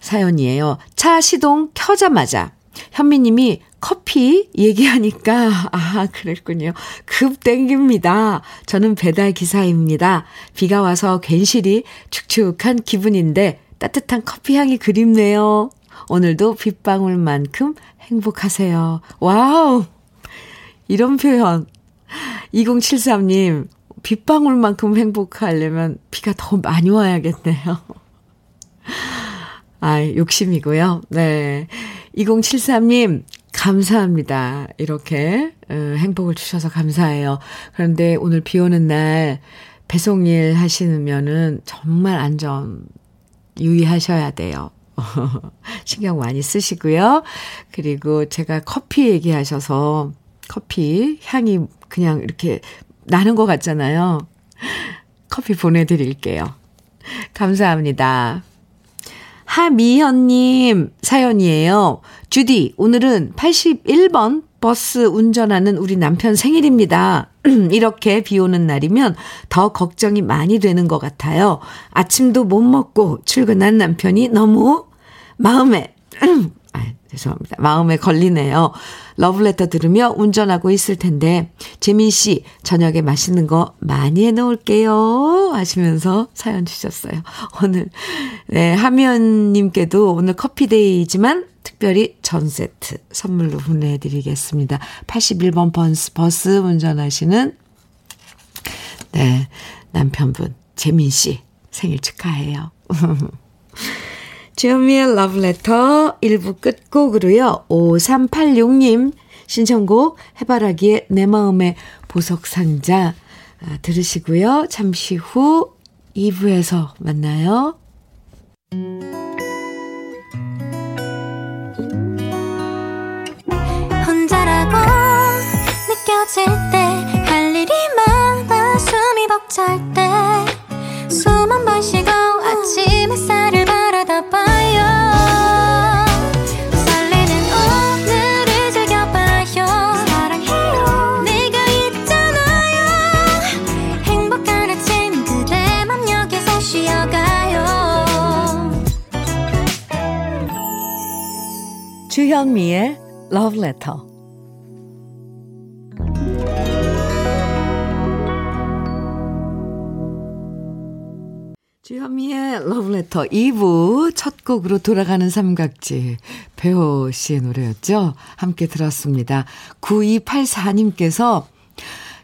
사연이에요. 0.00 0.78
차 0.96 1.20
시동 1.20 1.70
켜자마자 1.74 2.50
현미님이 2.90 3.62
커피 3.78 4.48
얘기하니까, 4.58 5.68
아, 5.70 6.08
그랬군요. 6.10 6.72
급 7.04 7.38
땡깁니다. 7.38 8.42
저는 8.66 8.96
배달 8.96 9.30
기사입니다. 9.30 10.24
비가 10.56 10.82
와서 10.82 11.20
괜시리 11.20 11.84
축축한 12.10 12.82
기분인데 12.82 13.60
따뜻한 13.78 14.24
커피 14.24 14.56
향이 14.56 14.78
그립네요. 14.78 15.70
오늘도 16.08 16.54
빗방울만큼 16.54 17.74
행복하세요. 18.00 19.00
Wow! 19.20 19.84
이런 20.88 21.16
표현. 21.16 21.66
2073님, 22.54 23.68
빗방울만큼 24.02 24.96
행복하려면 24.96 25.98
비가 26.10 26.32
더 26.36 26.56
많이 26.56 26.88
와야겠네요. 26.88 27.78
아, 29.80 30.02
욕심이고요. 30.02 31.02
네. 31.10 31.68
2073님, 32.16 33.24
감사합니다. 33.52 34.68
이렇게 34.78 35.52
어, 35.68 35.74
행복을 35.74 36.34
주셔서 36.34 36.68
감사해요. 36.68 37.38
그런데 37.74 38.16
오늘 38.16 38.40
비 38.40 38.58
오는 38.58 38.86
날 38.86 39.40
배송일 39.88 40.54
하시면은 40.54 41.60
정말 41.64 42.18
안전 42.18 42.86
유의하셔야 43.60 44.30
돼요. 44.30 44.70
신경 45.84 46.18
많이 46.18 46.42
쓰시고요. 46.42 47.22
그리고 47.72 48.28
제가 48.28 48.60
커피 48.60 49.08
얘기하셔서 49.08 50.12
커피 50.48 51.18
향이 51.24 51.60
그냥 51.88 52.20
이렇게 52.20 52.60
나는 53.04 53.34
것 53.34 53.46
같잖아요. 53.46 54.26
커피 55.28 55.54
보내드릴게요. 55.54 56.54
감사합니다. 57.34 58.42
하미현님 59.44 60.92
사연이에요. 61.00 62.02
주디, 62.28 62.74
오늘은 62.76 63.32
81번 63.34 64.42
버스 64.60 65.06
운전하는 65.06 65.76
우리 65.78 65.96
남편 65.96 66.34
생일입니다. 66.34 67.30
이렇게 67.70 68.22
비 68.22 68.38
오는 68.38 68.66
날이면 68.66 69.14
더 69.48 69.68
걱정이 69.72 70.20
많이 70.20 70.58
되는 70.58 70.86
것 70.88 70.98
같아요. 70.98 71.60
아침도 71.92 72.44
못 72.44 72.60
먹고 72.60 73.20
출근한 73.24 73.78
남편이 73.78 74.28
너무 74.28 74.87
마음에, 75.38 75.94
아, 76.72 76.84
죄송합니다. 77.10 77.56
마음에 77.58 77.96
걸리네요. 77.96 78.72
러브레터 79.16 79.66
들으며 79.66 80.14
운전하고 80.16 80.70
있을 80.70 80.96
텐데, 80.96 81.50
재민 81.80 82.10
씨, 82.10 82.44
저녁에 82.62 83.00
맛있는 83.00 83.46
거 83.46 83.74
많이 83.78 84.26
해 84.26 84.32
놓을게요. 84.32 85.52
하시면서 85.54 86.28
사연 86.34 86.66
주셨어요. 86.66 87.22
오늘, 87.62 87.88
네, 88.46 88.74
하면님께도 88.74 90.12
오늘 90.12 90.34
커피데이지만 90.34 91.46
특별히 91.62 92.16
전 92.22 92.48
세트 92.48 92.98
선물로 93.10 93.58
보내드리겠습니다. 93.58 94.78
81번 95.06 95.72
버스, 95.72 96.12
버스 96.12 96.58
운전하시는, 96.58 97.56
네, 99.12 99.48
남편분, 99.92 100.54
재민 100.76 101.10
씨, 101.10 101.40
생일 101.70 102.00
축하해요. 102.00 102.70
주현미의 104.58 105.14
러브레터 105.14 106.18
1부 106.20 106.60
끝곡으로요. 106.60 107.66
5386님 107.68 109.12
신청곡 109.46 110.16
해바라기의 110.40 111.06
내 111.10 111.26
마음의 111.26 111.76
보석상자 112.08 113.14
아, 113.60 113.78
들으시고요. 113.82 114.66
잠시 114.68 115.14
후 115.14 115.74
2부에서 116.16 116.88
만나요. 116.98 117.78
혼자라고 124.06 124.76
느껴질 125.88 126.46
때 126.72 126.78
할 127.28 127.54
일이 127.54 127.72
많아 127.96 128.78
숨이 128.78 129.26
벅찰 129.28 129.78
때 129.94 129.97
주현미의 152.28 152.98
Love 153.32 153.58
Letter. 153.58 153.96
주현미의 161.82 162.56
Love 162.56 162.94
Letter 162.94 163.28
2부 163.30 164.14
첫 164.14 164.44
곡으로 164.44 164.76
돌아가는 164.76 165.30
삼각지 165.30 166.18
배호 166.56 167.10
씨의 167.10 167.40
노래였죠. 167.40 168.12
함께 168.36 168.66
들었습니다. 168.66 169.46
9284님께서 169.80 171.46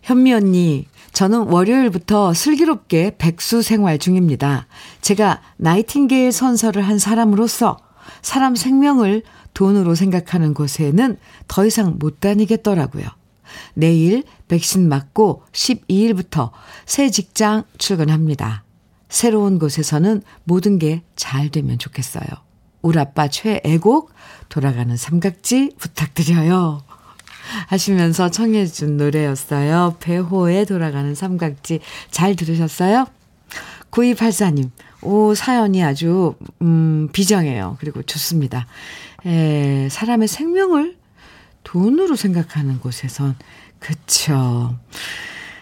현미 0.03 0.35
언니 0.35 0.87
저는 1.15 1.49
월요일부터 1.49 2.35
슬기롭게 2.35 3.17
백수 3.17 3.63
생활 3.63 3.99
중입니다. 3.99 4.67
제가 5.01 5.41
나이팅게일 5.57 6.31
선서를 6.31 6.83
한 6.83 6.99
사람으로서 6.99 7.79
사람 8.21 8.55
생명을 8.55 9.23
돈으로 9.55 9.95
생각하는 9.95 10.53
곳에는 10.55 11.17
더 11.49 11.65
이상 11.65 11.97
못 11.99 12.21
다니겠더라고요. 12.21 13.07
내일 13.75 14.25
백신 14.49 14.89
맞고 14.89 15.45
12일부터 15.53 16.51
새 16.87 17.11
직장 17.11 17.65
출근합니다. 17.79 18.65
새로운 19.09 19.59
곳에서는 19.59 20.23
모든 20.45 20.79
게 20.79 21.03
잘 21.15 21.49
되면 21.51 21.79
좋겠어요. 21.79 22.25
우리 22.83 22.99
아빠 22.99 23.29
최애곡 23.29 24.13
돌아가는 24.49 24.95
삼각지 24.97 25.73
부탁드려요. 25.79 26.83
하시면서 27.69 28.31
청해준 28.31 28.97
노래였어요. 28.97 29.97
배호의 30.01 30.67
돌아가는 30.67 31.15
삼각지 31.15 31.81
잘 32.11 32.37
들으셨어요? 32.37 33.07
9284님, 33.95 34.71
오, 35.03 35.35
사연이 35.35 35.85
아주, 35.85 36.35
음, 36.63 37.09
비장해요. 37.13 37.77
그리고 37.79 38.03
좋습니다. 38.03 38.67
에, 39.25 39.89
사람의 39.89 40.27
생명을 40.27 40.97
돈으로 41.63 42.17
생각하는 42.17 42.81
곳에선, 42.81 43.37
그쵸. 43.79 44.77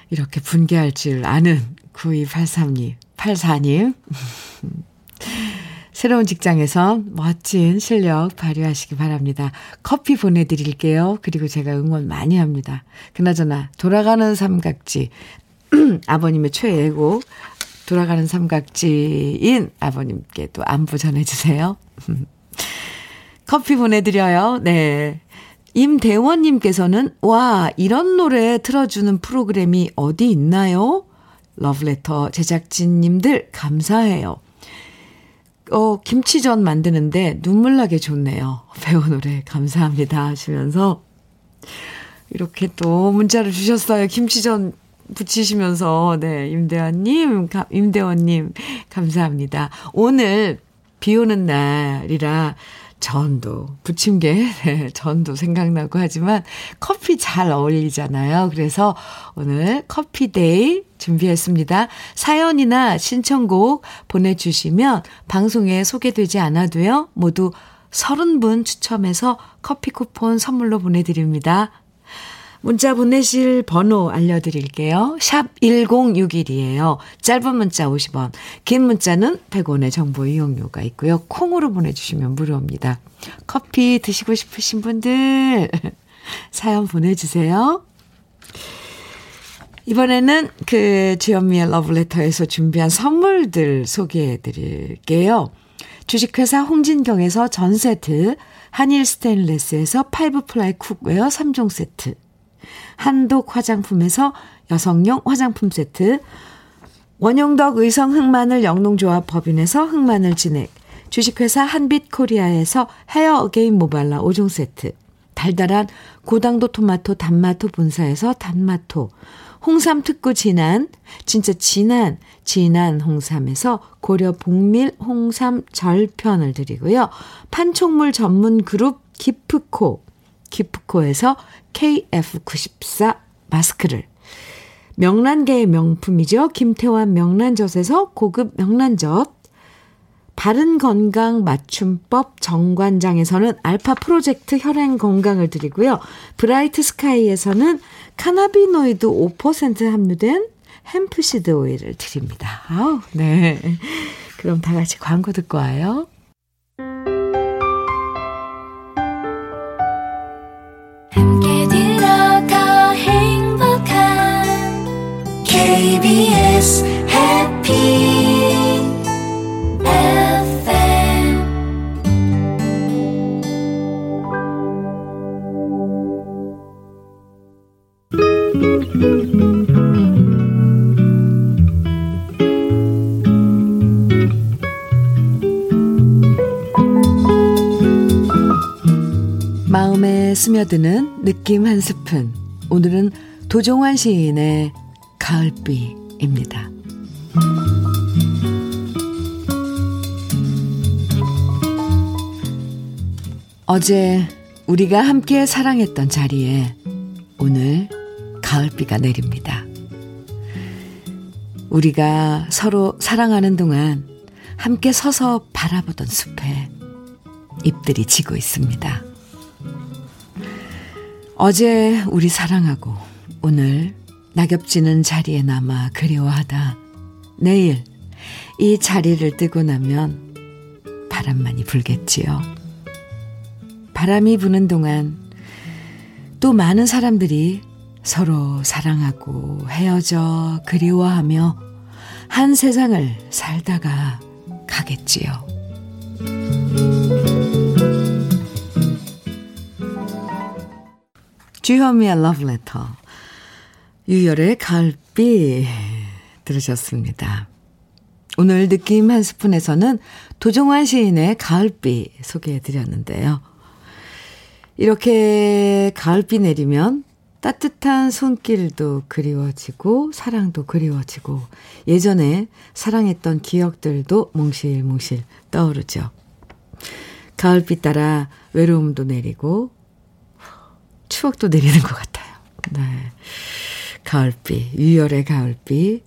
이렇게 0.09 0.41
분개할 0.41 0.93
줄 0.93 1.27
아는 1.27 1.61
9283님, 1.93 2.95
84님. 3.19 3.95
새로운 5.93 6.25
직장에서 6.25 7.03
멋진 7.05 7.79
실력 7.79 8.35
발휘하시기 8.37 8.97
바랍니다. 8.97 9.53
커피 9.83 10.17
보내드릴게요. 10.17 11.19
그리고 11.21 11.47
제가 11.47 11.73
응원 11.73 12.09
많이 12.09 12.39
합니다. 12.39 12.83
그나저나, 13.13 13.71
돌아가는 13.77 14.35
삼각지. 14.35 15.11
아버님의 16.07 16.51
최애곡, 16.51 17.23
돌아가는 17.87 18.27
삼각지인 18.27 19.71
아버님께 19.81 20.49
또 20.53 20.63
안부 20.65 20.99
전해주세요. 20.99 21.77
커피 23.47 23.77
보내드려요. 23.77 24.61
네. 24.63 25.21
임대원님께서는, 25.75 27.15
와, 27.23 27.71
이런 27.77 28.17
노래 28.17 28.59
틀어주는 28.59 29.19
프로그램이 29.19 29.91
어디 29.97 30.31
있나요? 30.31 31.07
러브레터 31.57 32.31
제작진님들 32.31 33.49
감사해요. 33.53 34.37
어, 35.71 36.01
김치전 36.01 36.63
만드는데 36.63 37.41
눈물 37.41 37.77
나게 37.77 37.99
좋네요. 37.99 38.63
배우 38.83 39.03
노래 39.07 39.43
감사합니다 39.47 40.27
하시면서 40.27 41.03
이렇게 42.31 42.69
또 42.77 43.13
문자를 43.13 43.53
주셨어요. 43.53 44.07
김치전 44.07 44.73
붙이시면서, 45.15 46.19
네, 46.21 46.49
임대원님, 46.49 47.49
임대원님, 47.71 48.53
감사합니다. 48.91 49.71
오늘 49.93 50.59
비 51.01 51.17
오는 51.17 51.47
날이라 51.47 52.55
전도, 53.01 53.67
부침개, 53.83 54.33
네, 54.65 54.91
전도 54.91 55.35
생각나고 55.35 55.99
하지만 55.99 56.45
커피 56.79 57.19
잘 57.19 57.51
어울리잖아요. 57.51 58.51
그래서 58.51 58.95
오늘 59.35 59.83
커피데이 59.89 60.85
준비했습니다. 60.99 61.89
사연이나 62.15 62.99
신청곡 62.99 63.83
보내주시면 64.07 65.03
방송에 65.27 65.83
소개되지 65.83 66.39
않아도요, 66.39 67.09
모두 67.15 67.51
30분 67.91 68.65
추첨해서 68.65 69.37
커피 69.61 69.91
쿠폰 69.91 70.39
선물로 70.39 70.79
보내드립니다. 70.79 71.73
문자 72.63 72.95
보내실 72.95 73.63
번호 73.65 74.11
알려드릴게요. 74.11 75.19
샵 75.21 75.53
1061이에요. 75.61 76.97
짧은 77.21 77.57
문자 77.57 77.89
50원, 77.89 78.33
긴 78.65 78.83
문자는 78.83 79.41
100원의 79.51 79.91
정보 79.91 80.27
이용료가 80.27 80.83
있고요. 80.83 81.19
콩으로 81.29 81.73
보내주시면 81.73 82.37
무료입니다. 82.37 83.01
커피 83.47 83.99
드시고 83.99 84.35
싶으신 84.37 84.81
분들 84.81 85.71
사연 86.53 86.87
보내주세요. 86.87 87.85
이번에는 89.85 90.49
그 90.67 91.17
주현미의 91.19 91.69
러브레터에서 91.69 92.45
준비한 92.45 92.89
선물들 92.89 93.87
소개해 93.87 94.37
드릴게요. 94.37 95.51
주식회사 96.07 96.63
홍진경에서 96.63 97.49
전 97.49 97.77
세트, 97.77 98.37
한일 98.71 99.05
스테인레스에서 99.05 100.05
five 100.05 100.43
ply 100.47 100.75
cookware 100.75 101.27
3종 101.27 101.69
세트, 101.69 102.15
한독 102.97 103.57
화장품에서 103.57 104.33
여성용 104.71 105.23
화장품 105.25 105.71
세트, 105.71 106.21
원용덕 107.19 107.79
의성 107.79 108.13
흑마늘 108.13 108.65
영농조합 108.65 109.27
법인에서 109.27 109.87
흑마늘 109.87 110.35
진액, 110.35 110.71
주식회사 111.11 111.63
한빛코리아에서 111.63 112.89
헤어 113.11 113.37
어게인 113.39 113.79
모발라 113.79 114.21
5종 114.23 114.49
세트, 114.49 114.93
달달한 115.35 115.87
고당도 116.25 116.69
토마토 116.69 117.15
단마토 117.15 117.69
본사에서 117.69 118.33
단마토, 118.35 119.11
홍삼 119.65 120.03
특구 120.03 120.35
진한, 120.35 120.89
진짜 121.25 121.53
진한, 121.53 122.19
진한 122.45 123.01
홍삼에서 123.01 123.81
고려 124.01 124.33
복밀 124.33 124.93
홍삼 124.99 125.63
절편을 125.71 126.53
드리고요. 126.53 127.09
판촉물 127.51 128.13
전문 128.13 128.65
그룹 128.65 129.01
기프코, 129.13 130.03
기프코에서 130.53 131.37
KF94 131.73 133.17
마스크를 133.51 134.05
명란계의 134.97 135.67
명품이죠. 135.67 136.49
김태환 136.49 137.15
명란젓에서 137.15 138.11
고급 138.11 138.53
명란젓. 138.57 139.43
바른 140.37 140.79
건강 140.79 141.45
맞춤법 141.45 142.41
정관장에서는 142.41 143.53
알파 143.63 143.95
프로젝트 143.95 144.59
혈행 144.59 144.99
건강을 144.99 145.51
드리고요. 145.51 146.01
브라이트 146.37 146.83
스카이에서는 146.83 147.81
카나비노이드 148.17 149.07
5% 149.07 149.91
함유된 149.91 150.49
햄프시드 150.89 151.51
오일을 151.51 151.95
드립니다. 151.95 152.63
아우, 152.69 153.01
네. 153.13 153.61
그럼 154.39 154.61
다 154.61 154.73
같이 154.73 154.99
광고 154.99 155.33
듣고 155.33 155.59
와요. 155.59 156.07
스며드는 190.73 191.25
느낌 191.25 191.67
한 191.67 191.81
스푼. 191.81 192.33
오늘은 192.71 193.11
도종환 193.49 193.97
시인의 193.97 194.73
가을비입니다. 195.19 196.71
어제 203.67 204.27
우리가 204.67 205.03
함께 205.03 205.45
사랑했던 205.45 206.09
자리에 206.09 206.75
오늘 207.39 207.89
가을비가 208.43 208.97
내립니다. 208.97 209.67
우리가 211.69 212.47
서로 212.51 212.97
사랑하는 212.99 213.57
동안 213.57 214.09
함께 214.57 214.93
서서 214.93 215.45
바라보던 215.53 216.07
숲에 216.07 216.71
잎들이 217.65 218.07
지고 218.07 218.37
있습니다. 218.37 219.12
어제 221.45 222.01
우리 222.03 222.29
사랑하고 222.29 222.95
오늘 223.43 223.97
낙엽지는 224.35 225.03
자리에 225.03 225.43
남아 225.43 225.91
그리워하다. 225.93 226.77
내일 227.41 227.83
이 228.61 228.79
자리를 228.79 229.37
뜨고 229.37 229.65
나면 229.65 231.09
바람만이 231.11 231.65
불겠지요. 231.65 232.41
바람이 233.93 234.37
부는 234.37 234.69
동안 234.69 235.19
또 236.39 236.53
많은 236.53 236.87
사람들이 236.87 237.63
서로 238.05 238.63
사랑하고 238.63 239.69
헤어져 239.69 240.61
그리워하며 240.69 241.59
한 242.29 242.55
세상을 242.55 243.19
살다가 243.31 244.21
가겠지요. 244.69 246.62
주현미의 251.63 252.21
러브레터 252.21 252.89
유열의 254.09 254.59
가을비 254.59 255.65
들으셨습니다. 256.45 257.49
오늘 258.37 258.69
느낌 258.69 259.13
한 259.13 259.23
스푼에서는 259.23 260.01
도종환 260.41 260.85
시인의 260.85 261.37
가을비 261.39 262.11
소개해 262.21 262.61
드렸는데요. 262.61 263.41
이렇게 264.77 265.93
가을비 265.95 266.41
내리면 266.41 267.05
따뜻한 267.41 268.11
손길도 268.11 269.05
그리워지고 269.07 270.11
사랑도 270.13 270.65
그리워지고 270.67 271.43
예전에 271.87 272.49
사랑했던 272.75 273.41
기억들도 273.41 274.31
몽실몽실 274.33 275.23
떠오르죠. 275.53 276.11
가을빛 277.37 277.83
따라 277.83 278.29
외로움도 278.53 279.05
내리고 279.05 279.71
추억도 281.13 281.49
내리는 281.49 281.79
것 281.81 281.95
같아요. 281.95 282.27
네. 282.71 282.81
가을비, 284.03 284.73
유열의 284.79 285.27
가을비, 285.27 286.03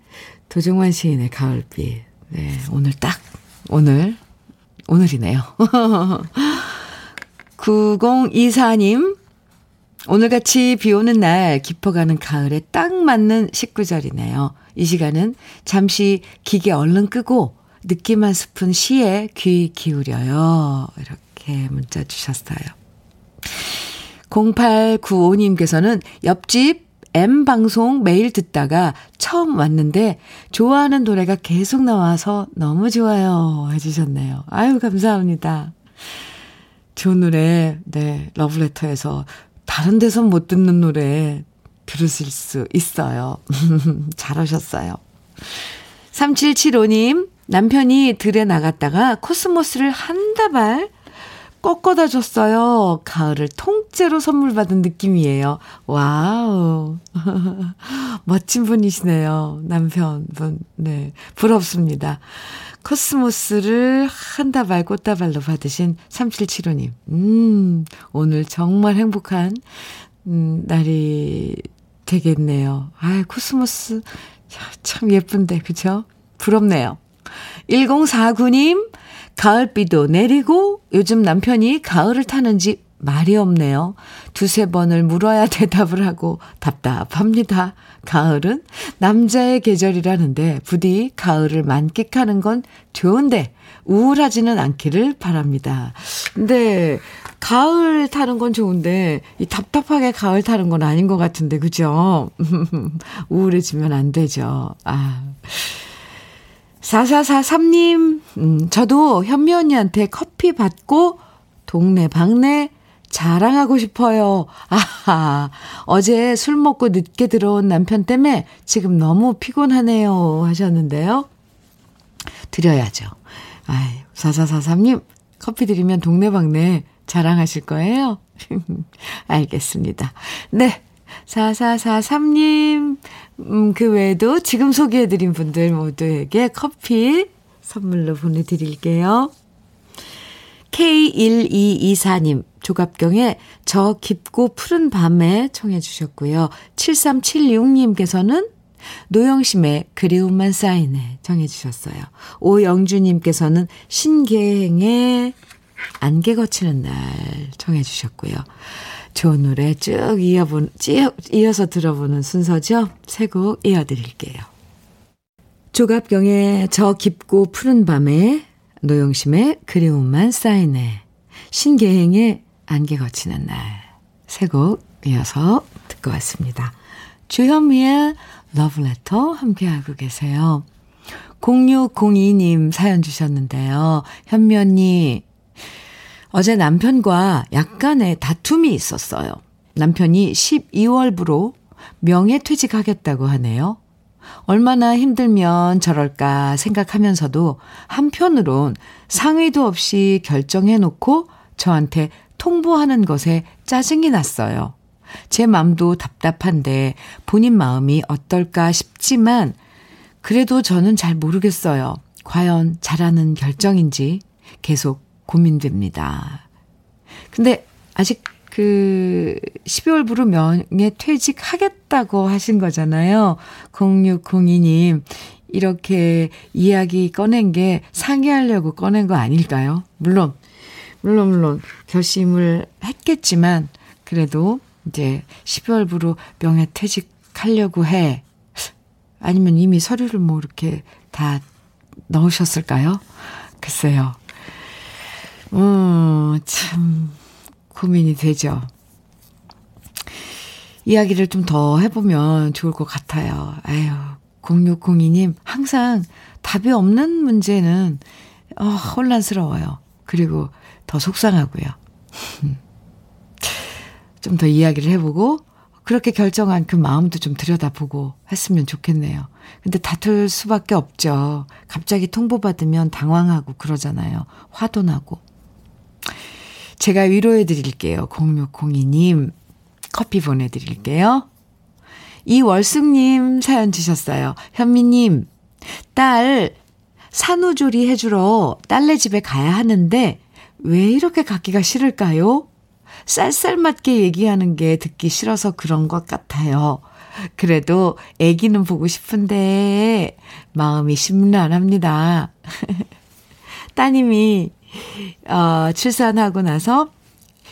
도종환 0.50 0.92
시인의 0.92 1.30
가을비. 1.30 2.02
네, 2.30 2.60
오늘 2.72 2.92
딱, 2.94 3.20
오늘, 3.70 4.18
오늘이네요. 4.88 5.40
9024님, 7.58 9.18
오늘같이 10.08 10.76
비 10.76 10.92
오는 10.92 11.20
날 11.20 11.62
깊어가는 11.62 12.18
가을에 12.18 12.62
딱 12.72 12.92
맞는 12.94 13.52
식구절이네요. 13.54 14.56
이 14.76 14.86
시간은 14.86 15.36
잠시 15.66 16.22
기계 16.44 16.72
얼른 16.72 17.08
끄고 17.10 17.56
느낌 17.88 18.24
한 18.24 18.34
스푼 18.34 18.74
시에 18.74 19.30
귀 19.36 19.72
기울여요. 19.74 20.88
이렇게 20.98 21.70
문자 21.70 22.04
주셨어요. 22.04 22.58
0895님께서는 24.30 26.02
옆집 26.24 26.86
M 27.14 27.46
방송 27.46 28.04
매일 28.04 28.34
듣다가 28.34 28.94
처음 29.18 29.58
왔는데 29.58 30.20
좋아하는 30.52 31.06
노래가 31.06 31.36
계속 31.36 31.82
나와서 31.82 32.48
너무 32.56 32.90
좋아요 32.90 33.70
해주셨네요. 33.72 34.44
아유, 34.48 34.80
감사합니다. 34.80 35.72
좋은 36.96 37.22
노래, 37.22 37.80
네, 37.86 38.32
러브레터에서 38.36 39.26
다른 39.66 39.98
데선 39.98 40.30
못 40.30 40.48
듣는 40.48 40.82
노래 40.82 41.46
들으실 41.86 42.30
수 42.30 42.68
있어요. 42.74 43.38
잘하셨어요. 44.18 44.96
3775님, 46.12 47.30
남편이 47.48 48.16
들에 48.20 48.44
나갔다가 48.44 49.16
코스모스를 49.16 49.90
한 49.90 50.34
다발 50.34 50.90
꺾어다 51.66 52.06
줬어요. 52.06 53.02
가을을 53.06 53.48
통째로 53.48 54.20
선물 54.20 54.54
받은 54.54 54.84
느낌이에요. 54.84 55.58
Wow. 55.88 57.00
멋진 58.24 58.66
분이시네요. 58.66 59.64
남편분. 59.64 60.60
네. 60.76 61.12
부럽습니다. 61.34 62.20
코스모스를 62.84 64.08
한 64.08 64.52
다발 64.52 64.84
꽃다발로 64.84 65.40
받으신 65.40 65.98
3775님. 66.10 66.92
음, 67.10 67.84
오늘 68.12 68.46
정말 68.46 68.94
행복한, 68.94 69.52
음, 70.28 70.62
날이 70.68 71.56
되겠네요. 72.06 72.92
아 73.00 73.24
코스모스. 73.28 74.02
참 74.84 75.12
예쁜데, 75.12 75.62
그쵸? 75.66 76.04
부럽네요. 76.38 77.00
1049님, 77.72 78.92
가을비도 79.36 80.08
내리고 80.08 80.82
요즘 80.94 81.22
남편이 81.22 81.82
가을을 81.82 82.24
타는지 82.24 82.84
말이 82.98 83.36
없네요. 83.36 83.96
두세 84.34 84.68
번을 84.68 85.04
물어야 85.04 85.48
대답을 85.48 86.06
하고 86.06 86.40
답답합니다. 86.60 87.76
가을은 88.06 88.64
남자의 88.98 89.60
계절이라는데 89.60 90.62
부디 90.64 91.12
가을을 91.16 91.64
만끽하는 91.64 92.42
건 92.42 92.64
좋은데 92.94 93.54
우울하지는 93.84 94.58
않기를 94.58 95.16
바랍니다. 95.20 95.94
근데 96.34 97.00
가을 97.40 98.08
타는 98.08 98.40
건 98.40 98.54
좋은데 98.54 99.22
이 99.38 99.46
답답하게 99.46 100.12
가을 100.12 100.42
타는 100.42 100.70
건 100.70 100.82
아닌 100.82 101.06
것 101.08 101.18
같은데 101.18 101.60
그죠? 101.60 102.32
우울해지면 103.30 103.92
안 103.94 104.12
되죠. 104.12 104.74
아. 104.84 105.24
4443님, 106.86 108.22
음, 108.38 108.70
저도 108.70 109.26
현미 109.26 109.54
언니한테 109.54 110.06
커피 110.06 110.52
받고 110.52 111.20
동네 111.66 112.08
방네 112.08 112.70
자랑하고 113.10 113.80
싶어요. 113.80 114.46
아하, 114.68 115.50
어제 115.86 116.36
술 116.36 116.58
먹고 116.58 116.90
늦게 116.90 117.28
들어온 117.28 117.68
남편 117.68 118.04
때문에 118.04 118.46
지금 118.66 118.98
너무 118.98 119.34
피곤하네요. 119.34 120.44
하셨는데요. 120.46 121.28
드려야죠. 122.52 123.10
아이, 123.66 124.04
4443님, 124.14 125.02
커피 125.40 125.66
드리면 125.66 126.02
동네방네 126.02 126.84
자랑하실 127.08 127.64
거예요? 127.64 128.20
알겠습니다. 129.28 130.14
네. 130.52 130.82
4443님, 131.26 132.98
음, 133.40 133.74
그 133.74 133.92
외에도 133.92 134.40
지금 134.40 134.72
소개해드린 134.72 135.34
분들 135.34 135.72
모두에게 135.72 136.50
커피 136.50 137.26
선물로 137.62 138.16
보내드릴게요. 138.16 139.32
K1224님, 140.72 142.44
조갑경의 142.62 143.38
저 143.64 143.98
깊고 144.02 144.56
푸른 144.56 144.90
밤에 144.90 145.50
청해주셨고요. 145.54 146.50
7376님께서는 146.76 148.50
노영심의 149.08 149.86
그리움만 149.94 150.52
쌓이네 150.52 151.20
정해주셨어요. 151.22 151.96
오영주님께서는 152.40 153.68
신계행의 153.88 155.34
안개 156.00 156.36
거치는 156.36 156.84
날 156.84 156.94
정해주셨고요. 157.58 158.34
좋은 159.16 159.42
노래 159.44 159.74
쭉 159.74 160.18
이어본, 160.22 160.70
이어서 161.34 161.66
들어보는 161.66 162.22
순서죠. 162.22 162.90
세 163.08 163.26
곡 163.28 163.66
이어드릴게요. 163.66 164.44
조갑경의 165.72 166.68
저 166.70 166.94
깊고 166.94 167.46
푸른 167.52 167.86
밤에 167.86 168.46
노영심의 168.82 169.62
그리움만 169.66 170.32
쌓이네 170.32 171.02
신계행의 171.52 172.44
안개 172.68 172.98
거치는 172.98 173.46
날 173.48 173.86
세 174.28 174.48
곡 174.48 174.84
이어서 175.06 175.66
듣고 175.88 176.12
왔습니다. 176.12 176.74
주현미의 177.28 178.16
러브레터 178.54 179.32
함께하고 179.32 179.94
계세요. 179.96 180.64
0602님 181.42 182.72
사연 182.72 183.02
주셨는데요. 183.02 184.04
언니, 184.32 185.24
어제 186.38 186.58
남편과 186.58 187.46
약간의 187.54 188.18
다툼이 188.20 188.74
있었어요. 188.74 189.36
남편이 189.76 190.34
12월부로 190.34 191.54
명예퇴직하겠다고 192.02 193.26
하네요. 193.26 193.78
얼마나 194.42 194.98
힘들면 194.98 195.80
저럴까 195.80 196.58
생각하면서도 196.58 197.58
한편으론 197.88 198.76
상의도 199.08 199.66
없이 199.66 200.20
결정해놓고 200.26 201.30
저한테 201.56 202.10
통보하는 202.38 203.06
것에 203.06 203.46
짜증이 203.66 204.10
났어요. 204.10 204.74
제 205.30 205.46
마음도 205.46 205.96
답답한데 205.96 206.96
본인 207.26 207.56
마음이 207.56 208.02
어떨까 208.10 208.74
싶지만 208.74 209.54
그래도 210.20 210.62
저는 210.62 210.98
잘 210.98 211.16
모르겠어요. 211.16 211.96
과연 212.26 212.76
잘하는 212.82 213.36
결정인지 213.36 214.20
계속 214.62 215.05
고민됩니다. 215.26 216.48
근데 217.32 217.66
아직 217.94 218.24
그 218.50 219.38
12월부로 219.66 220.26
명예 220.28 220.92
퇴직하겠다고 220.98 222.28
하신 222.28 222.60
거잖아요. 222.60 223.38
0602님. 223.72 225.04
이렇게 225.50 226.30
이야기 226.54 227.12
꺼낸 227.12 227.52
게 227.52 227.82
상의하려고 227.92 228.74
꺼낸 228.74 229.08
거 229.08 229.16
아닐까요? 229.16 229.84
물론, 229.98 230.34
물론, 231.02 231.30
물론, 231.30 231.62
결심을 231.88 232.66
했겠지만, 232.84 233.70
그래도 234.04 234.60
이제 234.88 235.24
12월부로 235.44 236.16
명예 236.40 236.68
퇴직하려고 236.74 237.86
해. 237.86 238.24
아니면 239.20 239.58
이미 239.58 239.80
서류를 239.80 240.20
뭐 240.20 240.40
이렇게 240.40 240.84
다 241.12 241.42
넣으셨을까요? 242.08 243.00
글쎄요. 243.60 244.14
음, 245.56 246.40
참, 246.46 247.12
고민이 247.70 248.16
되죠. 248.16 248.62
이야기를 250.86 251.28
좀 251.28 251.46
더 251.46 251.80
해보면 251.80 252.54
좋을 252.54 252.74
것 252.74 252.86
같아요. 252.86 253.56
아유, 253.64 253.92
0602님, 254.42 255.36
항상 255.44 256.04
답이 256.42 256.72
없는 256.72 257.24
문제는, 257.24 258.00
어, 258.58 258.66
혼란스러워요. 258.66 259.80
그리고 260.06 260.50
더 260.88 261.00
속상하고요. 261.00 261.66
좀 264.22 264.38
더 264.38 264.48
이야기를 264.48 264.92
해보고, 264.94 265.40
그렇게 265.84 266.10
결정한 266.12 266.66
그 266.66 266.76
마음도 266.76 267.20
좀 267.20 267.36
들여다보고 267.36 268.14
했으면 268.32 268.66
좋겠네요. 268.66 269.28
근데 269.62 269.78
다툴 269.78 270.30
수밖에 270.30 270.74
없죠. 270.74 271.46
갑자기 271.68 272.08
통보받으면 272.08 272.90
당황하고 272.90 273.54
그러잖아요. 273.58 274.26
화도 274.50 274.82
나고. 274.82 275.20
제가 276.80 277.02
위로해 277.02 277.46
드릴게요. 277.46 278.08
0602님. 278.08 279.32
커피 279.92 280.20
보내드릴게요. 280.20 281.30
이월숙님 282.26 283.42
사연 283.42 283.72
주셨어요. 283.72 284.36
현미님, 284.54 285.28
딸 285.94 286.56
산후조리 287.12 287.88
해주러 287.90 288.58
딸네 288.68 288.98
집에 288.98 289.22
가야 289.22 289.56
하는데 289.56 290.20
왜 290.60 290.92
이렇게 290.92 291.24
갖기가 291.24 291.62
싫을까요? 291.62 292.48
쌀쌀맞게 293.06 294.02
얘기하는 294.02 294.56
게 294.56 294.78
듣기 294.78 295.10
싫어서 295.10 295.52
그런 295.52 295.88
것 295.88 296.08
같아요. 296.08 296.82
그래도 297.36 297.98
아기는 298.20 298.64
보고 298.64 298.88
싶은데 298.88 300.18
마음이 300.54 300.96
심란합니다. 300.96 302.34
따님이 303.76 304.52
어, 305.28 305.72
출산하고 305.74 306.42
나서 306.42 306.90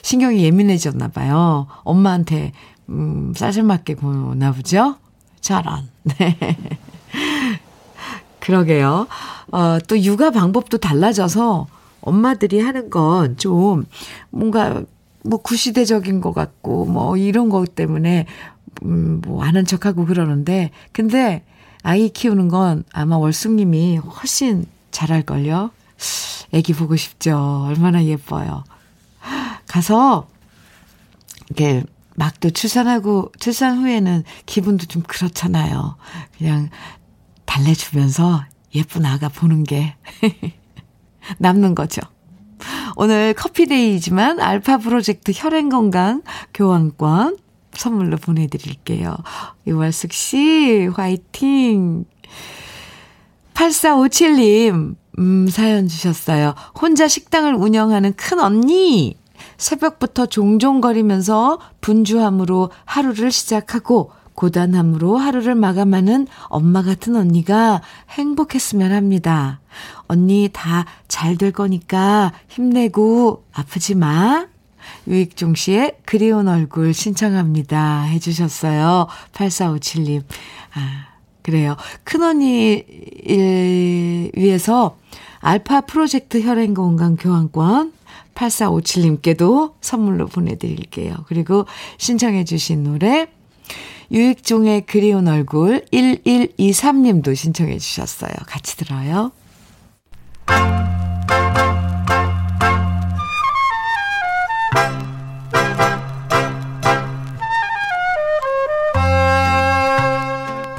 신경이 0.01 0.43
예민해졌나 0.43 1.09
봐요. 1.09 1.67
엄마한테 1.83 2.51
음, 2.89 3.33
쌀쌀맞게 3.36 3.95
구나 3.95 4.51
보죠? 4.51 4.95
저런. 5.41 5.89
네. 6.03 6.38
그러게요. 8.39 9.07
어, 9.51 9.77
또 9.88 9.99
육아 10.01 10.31
방법도 10.31 10.77
달라져서 10.79 11.67
엄마들이 12.01 12.59
하는 12.59 12.89
건 12.89 13.38
좀 13.38 13.86
뭔가 14.29 14.83
뭐 15.23 15.39
구시대적인 15.41 16.19
것 16.19 16.33
같고 16.33 16.86
뭐 16.86 17.15
이런 17.15 17.47
것 17.49 17.75
때문에 17.75 18.25
음, 18.83 19.21
뭐 19.25 19.43
아는 19.43 19.63
척하고 19.65 20.05
그러는데 20.05 20.71
근데 20.91 21.43
아이 21.83 22.09
키우는 22.09 22.49
건 22.49 22.83
아마 22.91 23.17
월숙님이 23.17 23.97
훨씬 23.97 24.65
잘할걸요. 24.91 25.71
애기 26.51 26.73
보고 26.73 26.95
싶죠. 26.95 27.65
얼마나 27.67 28.03
예뻐요. 28.03 28.63
가서 29.67 30.27
이렇게 31.49 31.83
막 32.15 32.39
또 32.39 32.49
출산하고 32.49 33.31
출산 33.39 33.77
후에는 33.79 34.23
기분도 34.45 34.85
좀 34.85 35.01
그렇잖아요. 35.01 35.95
그냥 36.37 36.69
달래주면서 37.45 38.43
예쁜 38.75 39.05
아가 39.05 39.29
보는 39.29 39.63
게 39.63 39.95
남는 41.39 41.73
거죠. 41.73 42.01
오늘 42.95 43.33
커피데이지만 43.33 44.39
알파 44.39 44.77
프로젝트 44.77 45.31
혈행건강 45.33 46.23
교환권 46.53 47.37
선물로 47.73 48.17
보내드릴게요. 48.17 49.15
이월숙 49.65 50.13
씨, 50.13 50.87
화이팅! 50.93 52.05
8457님, 53.53 54.95
음, 55.19 55.47
사연 55.47 55.88
주셨어요. 55.88 56.56
혼자 56.80 57.08
식당을 57.08 57.54
운영하는 57.54 58.13
큰 58.15 58.39
언니! 58.39 59.17
새벽부터 59.58 60.26
종종거리면서 60.26 61.60
분주함으로 61.82 62.71
하루를 62.86 63.32
시작하고 63.32 64.11
고단함으로 64.34 65.18
하루를 65.18 65.53
마감하는 65.53 66.28
엄마 66.45 66.82
같은 66.82 67.16
언니가 67.16 67.82
행복했으면 68.09 68.91
합니다. 68.91 69.59
언니 70.07 70.49
다 70.51 70.86
잘 71.07 71.38
될 71.38 71.51
거니까 71.51 72.34
힘내고 72.47 73.45
아프지 73.53 73.93
마. 73.95 74.47
유익종 75.07 75.55
씨의 75.55 75.97
그리운 76.05 76.47
얼굴 76.47 76.93
신청합니다. 76.93 78.01
해주셨어요. 78.03 79.07
8457님. 79.34 80.24
아, 80.74 81.05
그래요. 81.43 81.76
큰언니 82.03 82.84
위해서 84.36 84.97
알파 85.43 85.81
프로젝트 85.81 86.41
혈행 86.41 86.73
건강 86.73 87.17
교환권 87.17 87.91
8457님께도 88.33 89.73
선물로 89.81 90.27
보내드릴게요. 90.27 91.25
그리고 91.27 91.65
신청해주신 91.97 92.83
노래 92.83 93.27
유익종의 94.09 94.85
그리운 94.85 95.27
얼굴 95.27 95.85
1123님도 95.91 97.35
신청해 97.35 97.77
주셨어요. 97.77 98.31
같이 98.47 98.77
들어요. 98.77 99.31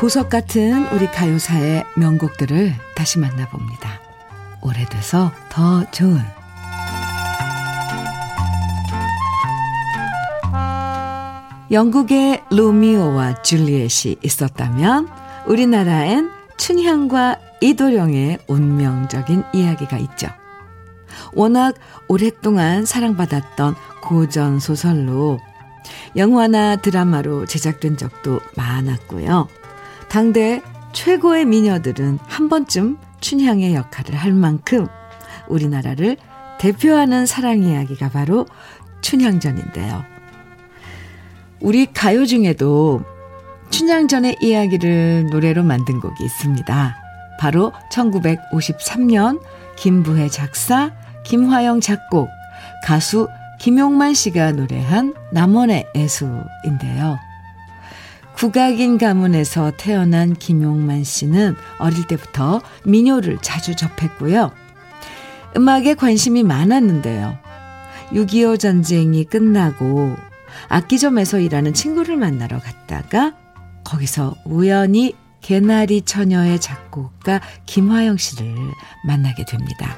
보석 0.01 0.31
같은 0.31 0.87
우리 0.89 1.07
가요사의 1.07 1.85
명곡들을 1.97 2.75
다시 2.95 3.19
만나봅니다. 3.19 4.04
오래돼서 4.65 5.31
더 5.51 5.89
좋은 5.91 6.19
영국의 11.71 12.43
로미오와 12.51 13.43
줄리엣이 13.43 14.17
있었다면 14.23 15.09
우리나라엔 15.47 16.31
춘향과 16.57 17.39
이도령의 17.61 18.39
운명적인 18.47 19.45
이야기가 19.53 19.99
있죠. 19.99 20.29
워낙 21.35 21.75
오랫동안 22.09 22.85
사랑받았던 22.85 23.75
고전 24.03 24.61
소설로 24.61 25.41
영화나 26.17 26.77
드라마로 26.77 27.47
제작된 27.47 27.97
적도 27.97 28.41
많았고요. 28.57 29.49
당대 30.09 30.63
최고의 30.93 31.45
미녀들은 31.45 32.19
한 32.27 32.49
번쯤 32.49 32.99
춘향의 33.25 33.75
역할을 33.75 34.15
할 34.15 34.35
만큼 34.35 34.87
우리나라를 35.49 36.19
대표하는 36.59 37.25
사랑 37.25 37.63
이야기가 37.63 38.11
바로 38.11 38.47
춘향전인데요. 39.01 40.05
우리 41.61 41.87
가요 41.87 42.27
중에도 42.27 43.01
춘향전의 43.71 44.37
이야기를 44.43 45.29
노래로 45.31 45.63
만든 45.63 46.01
곡이 46.01 46.23
있습니다. 46.23 46.97
바로 47.41 47.73
1953년 47.91 49.41
김부혜 49.77 50.29
작사, 50.29 50.93
김화영 51.25 51.81
작곡, 51.81 52.29
가수 52.85 53.29
김용만 53.59 54.13
씨가 54.13 54.53
노래한 54.53 55.15
남원의 55.33 55.87
애수인데요. 55.97 57.19
국악인 58.37 58.99
가문에서 58.99 59.73
태어난 59.77 60.35
김용만 60.35 61.05
씨는 61.05 61.57
어릴 61.79 62.07
때부터 62.07 62.61
민요를 62.85 63.39
자주 63.41 63.75
접했고요. 63.77 64.53
음악에 65.57 65.95
관심이 65.95 66.43
많았는데요. 66.43 67.39
6.25 68.13 68.59
전쟁이 68.59 69.25
끝나고 69.25 70.17
악기점에서 70.69 71.39
일하는 71.39 71.73
친구를 71.73 72.17
만나러 72.17 72.59
갔다가 72.59 73.35
거기서 73.85 74.35
우연히 74.45 75.15
개나리 75.41 76.03
처녀의 76.03 76.61
작곡가 76.61 77.41
김화영 77.67 78.17
씨를 78.17 78.55
만나게 79.07 79.45
됩니다. 79.45 79.97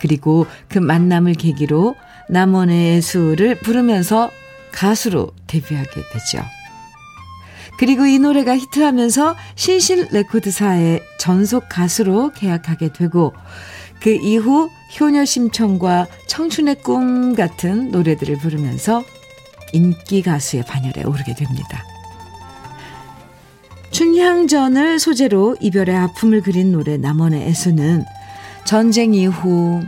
그리고 0.00 0.46
그 0.68 0.78
만남을 0.78 1.34
계기로 1.34 1.96
남원의 2.30 3.02
수를 3.02 3.56
부르면서 3.56 4.30
가수로 4.70 5.32
데뷔하게 5.46 5.90
되죠. 6.12 6.44
그리고 7.78 8.06
이 8.06 8.18
노래가 8.18 8.56
히트하면서 8.56 9.36
신실 9.54 10.08
레코드사의 10.10 11.00
전속 11.18 11.68
가수로 11.68 12.32
계약하게 12.32 12.92
되고 12.92 13.32
그 14.00 14.10
이후 14.10 14.68
효녀 14.98 15.24
심청과 15.24 16.08
청춘의 16.26 16.82
꿈 16.82 17.34
같은 17.34 17.90
노래들을 17.90 18.38
부르면서 18.38 19.04
인기 19.72 20.22
가수의 20.22 20.64
반열에 20.64 21.04
오르게 21.04 21.34
됩니다. 21.34 21.84
춘향전을 23.90 24.98
소재로 24.98 25.56
이별의 25.60 25.96
아픔을 25.96 26.42
그린 26.42 26.72
노래 26.72 26.96
남원의 26.96 27.42
애수는 27.48 28.04
전쟁 28.64 29.14
이후 29.14 29.82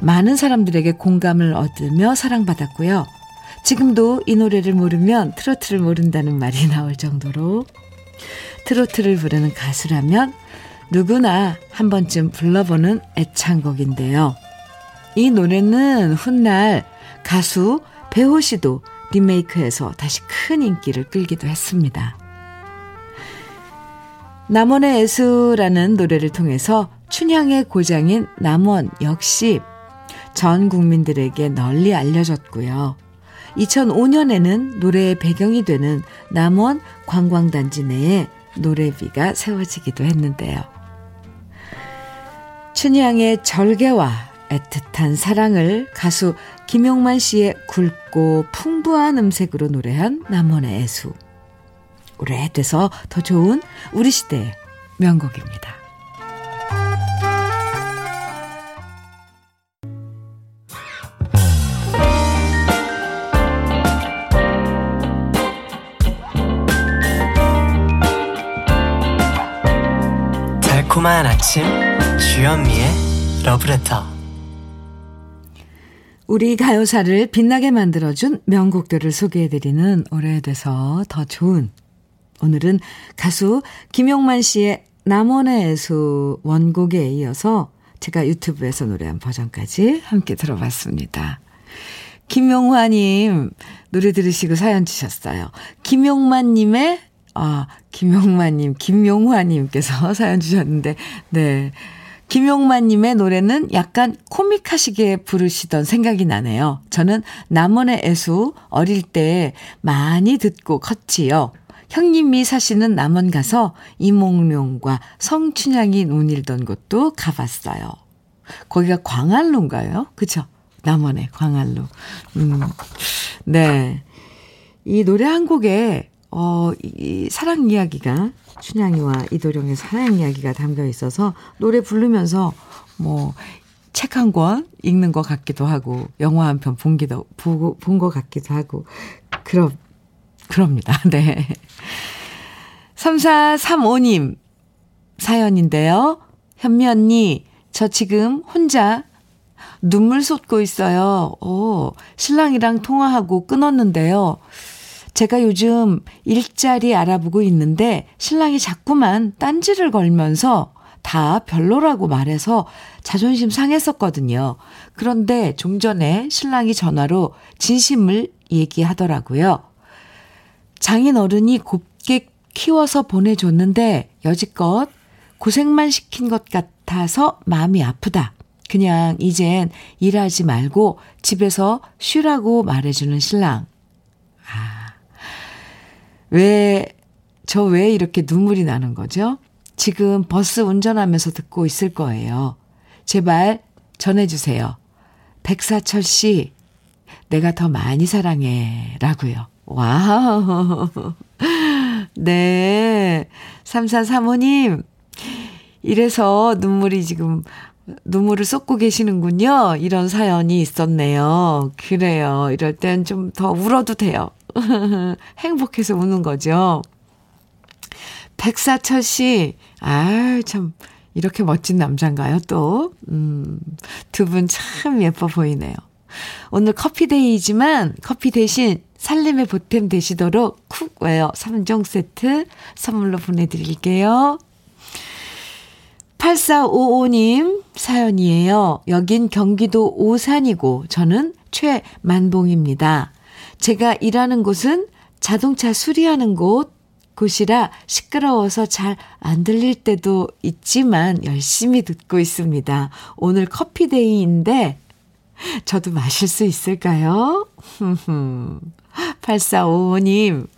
많은 0.00 0.36
사람들에게 0.36 0.92
공감을 0.92 1.54
얻으며 1.54 2.14
사랑받았고요. 2.14 3.17
지금도 3.64 4.22
이 4.26 4.34
노래를 4.36 4.72
모르면 4.72 5.34
트로트를 5.36 5.80
모른다는 5.80 6.38
말이 6.38 6.68
나올 6.68 6.96
정도로 6.96 7.64
트로트를 8.64 9.16
부르는 9.16 9.54
가수라면 9.54 10.32
누구나 10.90 11.56
한 11.70 11.90
번쯤 11.90 12.30
불러보는 12.30 13.00
애창곡인데요. 13.16 14.34
이 15.14 15.30
노래는 15.30 16.14
훗날 16.14 16.84
가수 17.24 17.80
배호 18.10 18.40
씨도 18.40 18.82
리메이크해서 19.12 19.92
다시 19.92 20.20
큰 20.22 20.62
인기를 20.62 21.04
끌기도 21.04 21.46
했습니다. 21.46 22.16
남원의 24.48 25.02
애수라는 25.02 25.94
노래를 25.94 26.30
통해서 26.30 26.90
춘향의 27.10 27.64
고장인 27.64 28.26
남원 28.38 28.90
역시 29.02 29.60
전 30.34 30.68
국민들에게 30.68 31.50
널리 31.50 31.94
알려졌고요. 31.94 32.96
2005년에는 33.58 34.78
노래의 34.78 35.16
배경이 35.16 35.64
되는 35.64 36.02
남원 36.30 36.80
관광단지 37.06 37.84
내에 37.84 38.28
노래비가 38.56 39.34
세워지기도 39.34 40.04
했는데요. 40.04 40.62
춘향의 42.74 43.42
절개와 43.42 44.10
애틋한 44.50 45.16
사랑을 45.16 45.88
가수 45.92 46.34
김용만 46.66 47.18
씨의 47.18 47.54
굵고 47.68 48.46
풍부한 48.52 49.18
음색으로 49.18 49.68
노래한 49.68 50.24
남원의 50.28 50.82
애수. 50.82 51.12
오래돼서 52.18 52.90
더 53.08 53.20
좋은 53.20 53.62
우리 53.92 54.10
시대의 54.10 54.52
명곡입니다. 54.98 55.77
달콤한 70.98 71.26
아침 71.26 71.62
주현미의 72.18 73.44
러브레터 73.44 74.04
우리 76.26 76.56
가요사를 76.56 77.28
빛나게 77.28 77.70
만들어준 77.70 78.40
명곡들을 78.46 79.12
소개해드리는 79.12 80.04
오래돼서 80.10 81.04
더 81.08 81.24
좋은 81.24 81.70
오늘은 82.42 82.80
가수 83.16 83.62
김용만 83.92 84.42
씨의 84.42 84.86
남원의 85.04 85.70
애수 85.70 86.40
원곡에 86.42 87.08
이어서 87.10 87.70
제가 88.00 88.26
유튜브에서 88.26 88.86
노래한 88.86 89.20
버전까지 89.20 90.02
함께 90.04 90.34
들어봤습니다. 90.34 91.38
김용화님 92.26 93.50
노래 93.90 94.12
들으시고 94.12 94.56
사연 94.56 94.84
주셨어요. 94.84 95.50
김용만님의 95.84 97.07
아, 97.40 97.66
김용만님, 97.92 98.74
김용화님께서 98.78 100.12
사연 100.14 100.40
주셨는데, 100.40 100.96
네. 101.30 101.72
김용만님의 102.28 103.14
노래는 103.14 103.72
약간 103.72 104.14
코믹하시게 104.28 105.18
부르시던 105.18 105.84
생각이 105.84 106.26
나네요. 106.26 106.82
저는 106.90 107.22
남원의 107.48 108.02
애수 108.04 108.52
어릴 108.68 109.02
때 109.02 109.54
많이 109.80 110.36
듣고 110.36 110.78
컸지요. 110.78 111.52
형님이 111.88 112.44
사시는 112.44 112.94
남원 112.94 113.30
가서 113.30 113.74
이몽룡과 113.98 115.00
성춘향이 115.18 116.04
논일던 116.04 116.66
곳도 116.66 117.12
가봤어요. 117.12 117.92
거기가 118.68 118.98
광안로인가요? 119.02 120.08
그쵸? 120.14 120.44
남원의 120.82 121.28
광안로. 121.32 121.84
음, 122.36 122.60
네. 123.44 124.02
이 124.84 125.04
노래 125.04 125.24
한 125.24 125.46
곡에 125.46 126.10
어, 126.30 126.72
이 126.82 127.28
사랑 127.30 127.70
이야기가 127.70 128.30
춘향이와 128.60 129.26
이도령의 129.32 129.76
사랑 129.76 130.14
이야기가 130.18 130.52
담겨 130.52 130.84
있어서 130.84 131.34
노래 131.58 131.80
부르면서 131.80 132.52
뭐 132.98 133.34
책 133.94 134.16
한 134.16 134.30
권 134.32 134.68
읽는 134.84 135.10
것 135.12 135.22
같기도 135.22 135.66
하고 135.66 136.06
영화 136.20 136.46
한 136.46 136.60
편 136.60 136.76
본 136.76 136.96
기도 136.98 137.24
본것 137.36 138.12
같기도 138.14 138.54
하고 138.54 138.84
그럼 139.42 139.76
그럽니다. 140.48 140.92
네. 141.10 141.48
3435님 142.94 144.36
사연인데요. 145.18 146.20
현미 146.58 146.86
언니, 146.86 147.44
저 147.72 147.88
지금 147.88 148.42
혼자 148.42 149.04
눈물 149.82 150.22
쏟고 150.22 150.60
있어요. 150.60 151.34
오, 151.40 151.92
신랑이랑 152.16 152.82
통화하고 152.82 153.46
끊었는데요. 153.46 154.38
제가 155.18 155.42
요즘 155.42 155.98
일자리 156.24 156.94
알아보고 156.94 157.42
있는데 157.42 158.06
신랑이 158.18 158.60
자꾸만 158.60 159.32
딴지를 159.36 159.90
걸면서 159.90 160.72
다 161.02 161.40
별로라고 161.40 162.06
말해서 162.06 162.68
자존심 163.02 163.50
상했었거든요. 163.50 164.54
그런데 164.92 165.56
좀 165.56 165.80
전에 165.80 166.28
신랑이 166.30 166.72
전화로 166.72 167.34
진심을 167.58 168.28
얘기하더라고요. 168.52 169.64
장인 170.78 171.16
어른이 171.16 171.58
곱게 171.64 172.28
키워서 172.54 173.02
보내줬는데 173.02 174.10
여지껏 174.24 174.88
고생만 175.38 175.90
시킨 175.90 176.28
것 176.28 176.44
같아서 176.44 177.40
마음이 177.44 177.82
아프다. 177.82 178.34
그냥 178.68 179.16
이젠 179.18 179.70
일하지 179.98 180.44
말고 180.44 181.00
집에서 181.22 181.80
쉬라고 181.98 182.62
말해주는 182.62 183.18
신랑. 183.18 183.66
왜, 186.30 186.86
저 187.46 187.64
왜 187.64 187.90
이렇게 187.92 188.24
눈물이 188.28 188.64
나는 188.64 188.94
거죠? 188.94 189.38
지금 189.76 190.24
버스 190.24 190.60
운전하면서 190.60 191.30
듣고 191.32 191.64
있을 191.66 191.90
거예요. 191.94 192.56
제발 193.04 193.60
전해주세요. 193.98 194.76
백사철 195.42 196.02
씨, 196.02 196.52
내가 197.28 197.52
더 197.52 197.68
많이 197.68 198.04
사랑해. 198.06 198.96
라고요. 199.00 199.46
Wow. 199.66 200.88
네. 202.16 203.28
3435님, 203.64 204.82
이래서 205.82 206.54
눈물이 206.58 207.04
지금, 207.04 207.44
눈물을 208.04 208.44
쏟고 208.44 208.76
계시는군요. 208.76 209.76
이런 209.76 210.08
사연이 210.08 210.60
있었네요. 210.60 211.72
그래요. 211.78 212.48
이럴 212.52 212.76
땐 212.76 213.04
좀 213.04 213.30
더 213.32 213.50
울어도 213.50 213.94
돼요. 213.94 214.30
행복해서 215.38 215.94
우는 215.96 216.22
거죠. 216.22 216.82
백사철 218.36 219.02
씨, 219.02 219.56
아 219.80 220.40
참, 220.46 220.72
이렇게 221.14 221.42
멋진 221.42 221.76
남잔가요, 221.76 222.38
또? 222.46 222.92
음, 223.08 223.58
두 224.12 224.24
분 224.26 224.46
참 224.48 225.02
예뻐 225.02 225.26
보이네요. 225.26 225.74
오늘 226.50 226.72
커피 226.72 227.19
day지만 227.19 227.94
커피 228.02 228.30
대신 228.30 228.82
살림의 228.96 229.46
보탬 229.46 229.88
되시도록 229.88 230.68
cookware 230.68 231.32
3종 231.34 231.84
세트 231.84 232.46
선물로 232.76 233.18
보내드릴게요. 233.18 234.38
8455님 236.18 237.62
사연이에요. 237.74 238.80
여긴 238.88 239.28
경기도 239.28 239.92
오산이고 239.96 240.84
저는 240.88 241.34
최만봉입니다. 241.50 243.12
제가 243.58 243.94
일하는 244.00 244.42
곳은 244.42 244.88
자동차 245.20 245.72
수리하는 245.72 246.34
곳, 246.34 246.72
곳이라 247.14 247.70
시끄러워서 247.86 248.66
잘 248.66 248.96
안 249.20 249.44
들릴 249.44 249.74
때도 249.74 250.28
있지만 250.42 251.24
열심히 251.24 251.82
듣고 251.82 252.18
있습니다. 252.18 252.90
오늘 253.16 253.46
커피데이인데 253.46 254.78
저도 255.64 255.90
마실 255.90 256.28
수 256.28 256.44
있을까요? 256.44 257.46
8455님, 259.22 260.48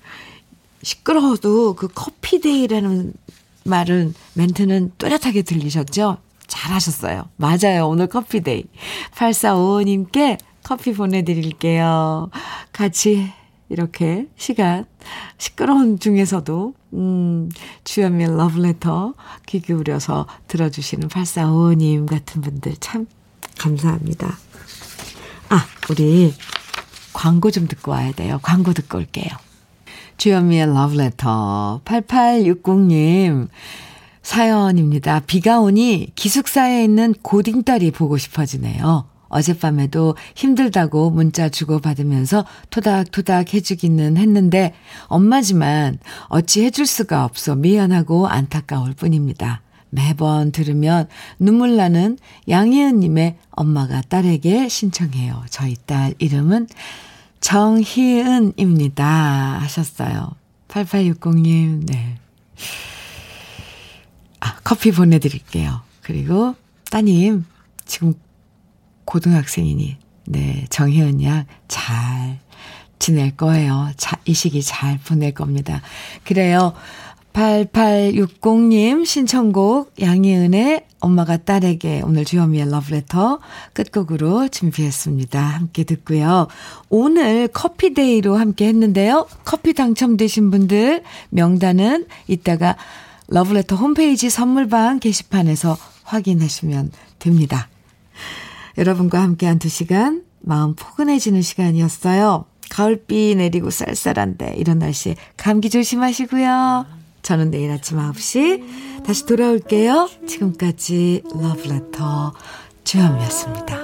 시끄러워도 0.83 1.75
그 1.75 1.89
커피데이라는 1.89 3.13
말은, 3.65 4.15
멘트는 4.35 4.93
또렷하게 4.99 5.43
들리셨죠? 5.43 6.19
잘하셨어요. 6.47 7.29
맞아요. 7.37 7.89
오늘 7.89 8.07
커피데이. 8.07 8.65
8455님께 9.15 10.39
커피 10.71 10.93
보내드릴게요. 10.93 12.31
같이 12.71 13.33
이렇게 13.69 14.29
시간, 14.37 14.87
시끄러운 15.37 15.99
중에서도, 15.99 16.75
음, 16.93 17.49
주연미의 17.83 18.37
러브레터 18.37 19.15
귀 19.47 19.61
기울여서 19.61 20.29
들어주시는 20.47 21.09
8455님 21.09 22.07
같은 22.07 22.41
분들 22.41 22.77
참 22.79 23.09
감사합니다. 23.59 24.39
아, 25.49 25.67
우리 25.91 26.33
광고 27.13 27.51
좀 27.51 27.67
듣고 27.67 27.91
와야 27.91 28.13
돼요. 28.13 28.39
광고 28.41 28.73
듣고 28.73 28.99
올게요. 28.99 29.29
주현미의 30.19 30.73
러브레터 30.73 31.81
8860님 31.85 33.49
사연입니다. 34.23 35.19
비가 35.27 35.59
오니 35.59 36.13
기숙사에 36.15 36.85
있는 36.85 37.13
고딩딸이 37.23 37.91
보고 37.91 38.17
싶어지네요. 38.19 39.10
어젯밤에도 39.31 40.17
힘들다고 40.35 41.09
문자 41.11 41.49
주고받으면서 41.49 42.45
토닥토닥 42.69 43.55
해주기는 43.55 44.19
했는데 44.19 44.75
엄마지만 45.07 45.99
어찌 46.25 46.65
해줄 46.65 46.85
수가 46.85 47.25
없어 47.25 47.55
미안하고 47.57 48.29
안타까울 48.29 48.93
뿐입니다. 48.93 49.63
매번 49.89 50.53
들으면 50.53 51.09
눈물 51.39 51.77
나는 51.77 52.19
양희은님의 52.49 53.39
엄마가 53.51 54.03
딸에게 54.03 54.69
신청해요. 54.69 55.45
저희 55.49 55.77
딸 55.87 56.15
이름은 56.19 56.69
정희은입니다. 57.41 59.05
하셨어요. 59.61 60.33
8860님, 60.69 61.87
네. 61.87 62.19
아, 64.41 64.55
커피 64.63 64.93
보내드릴게요. 64.93 65.81
그리고 66.03 66.55
따님, 66.91 67.45
지금 67.85 68.15
고등학생이니, 69.11 69.97
네, 70.27 70.65
정희은 70.71 71.23
양 71.23 71.47
잘 71.69 72.39
지낼 72.99 73.37
거예요. 73.37 73.91
자, 73.97 74.19
이 74.27 74.35
시기 74.35 74.63
잘 74.63 74.99
보낼 74.99 75.33
겁니다. 75.33 75.81
그래요. 76.25 76.75
8860님 77.33 79.07
신청곡 79.07 79.95
양희은의 80.01 80.85
엄마가 80.99 81.37
딸에게 81.39 82.03
오늘 82.05 82.25
주현미의 82.25 82.71
러브레터 82.71 83.39
끝곡으로 83.73 84.49
준비했습니다. 84.49 85.41
함께 85.41 85.85
듣고요. 85.85 86.49
오늘 86.89 87.47
커피데이로 87.49 88.37
함께 88.37 88.67
했는데요. 88.67 89.27
커피 89.45 89.73
당첨되신 89.73 90.51
분들 90.51 91.05
명단은 91.31 92.07
이따가 92.27 92.77
러브레터 93.29 93.77
홈페이지 93.77 94.29
선물방 94.29 94.99
게시판에서 94.99 95.79
확인하시면 96.03 96.91
됩니다. 97.21 97.69
여러분과 98.79 99.21
함께한 99.23 99.59
두 99.59 99.69
시간 99.69 100.23
마음 100.41 100.75
포근해지는 100.75 101.43
시간이었어요. 101.43 102.45
가을비 102.71 103.35
내리고 103.37 103.71
쌀쌀한데 103.71 104.55
이런 104.57 104.79
날씨에 104.79 105.17
감기 105.37 105.71
조심하시고요. 105.71 106.87
저는 107.23 107.51
내일 107.51 107.71
아침 107.71 107.99
9시 107.99 109.05
다시 109.05 109.27
돌아올게요. 109.27 110.09
지금까지 110.27 111.23
러브레터 111.35 112.33
주현미였습니다. 112.85 113.77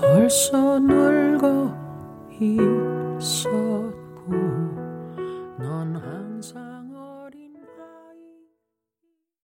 벌써 0.00 0.78
늙어 0.78 1.74
있어 2.40 3.77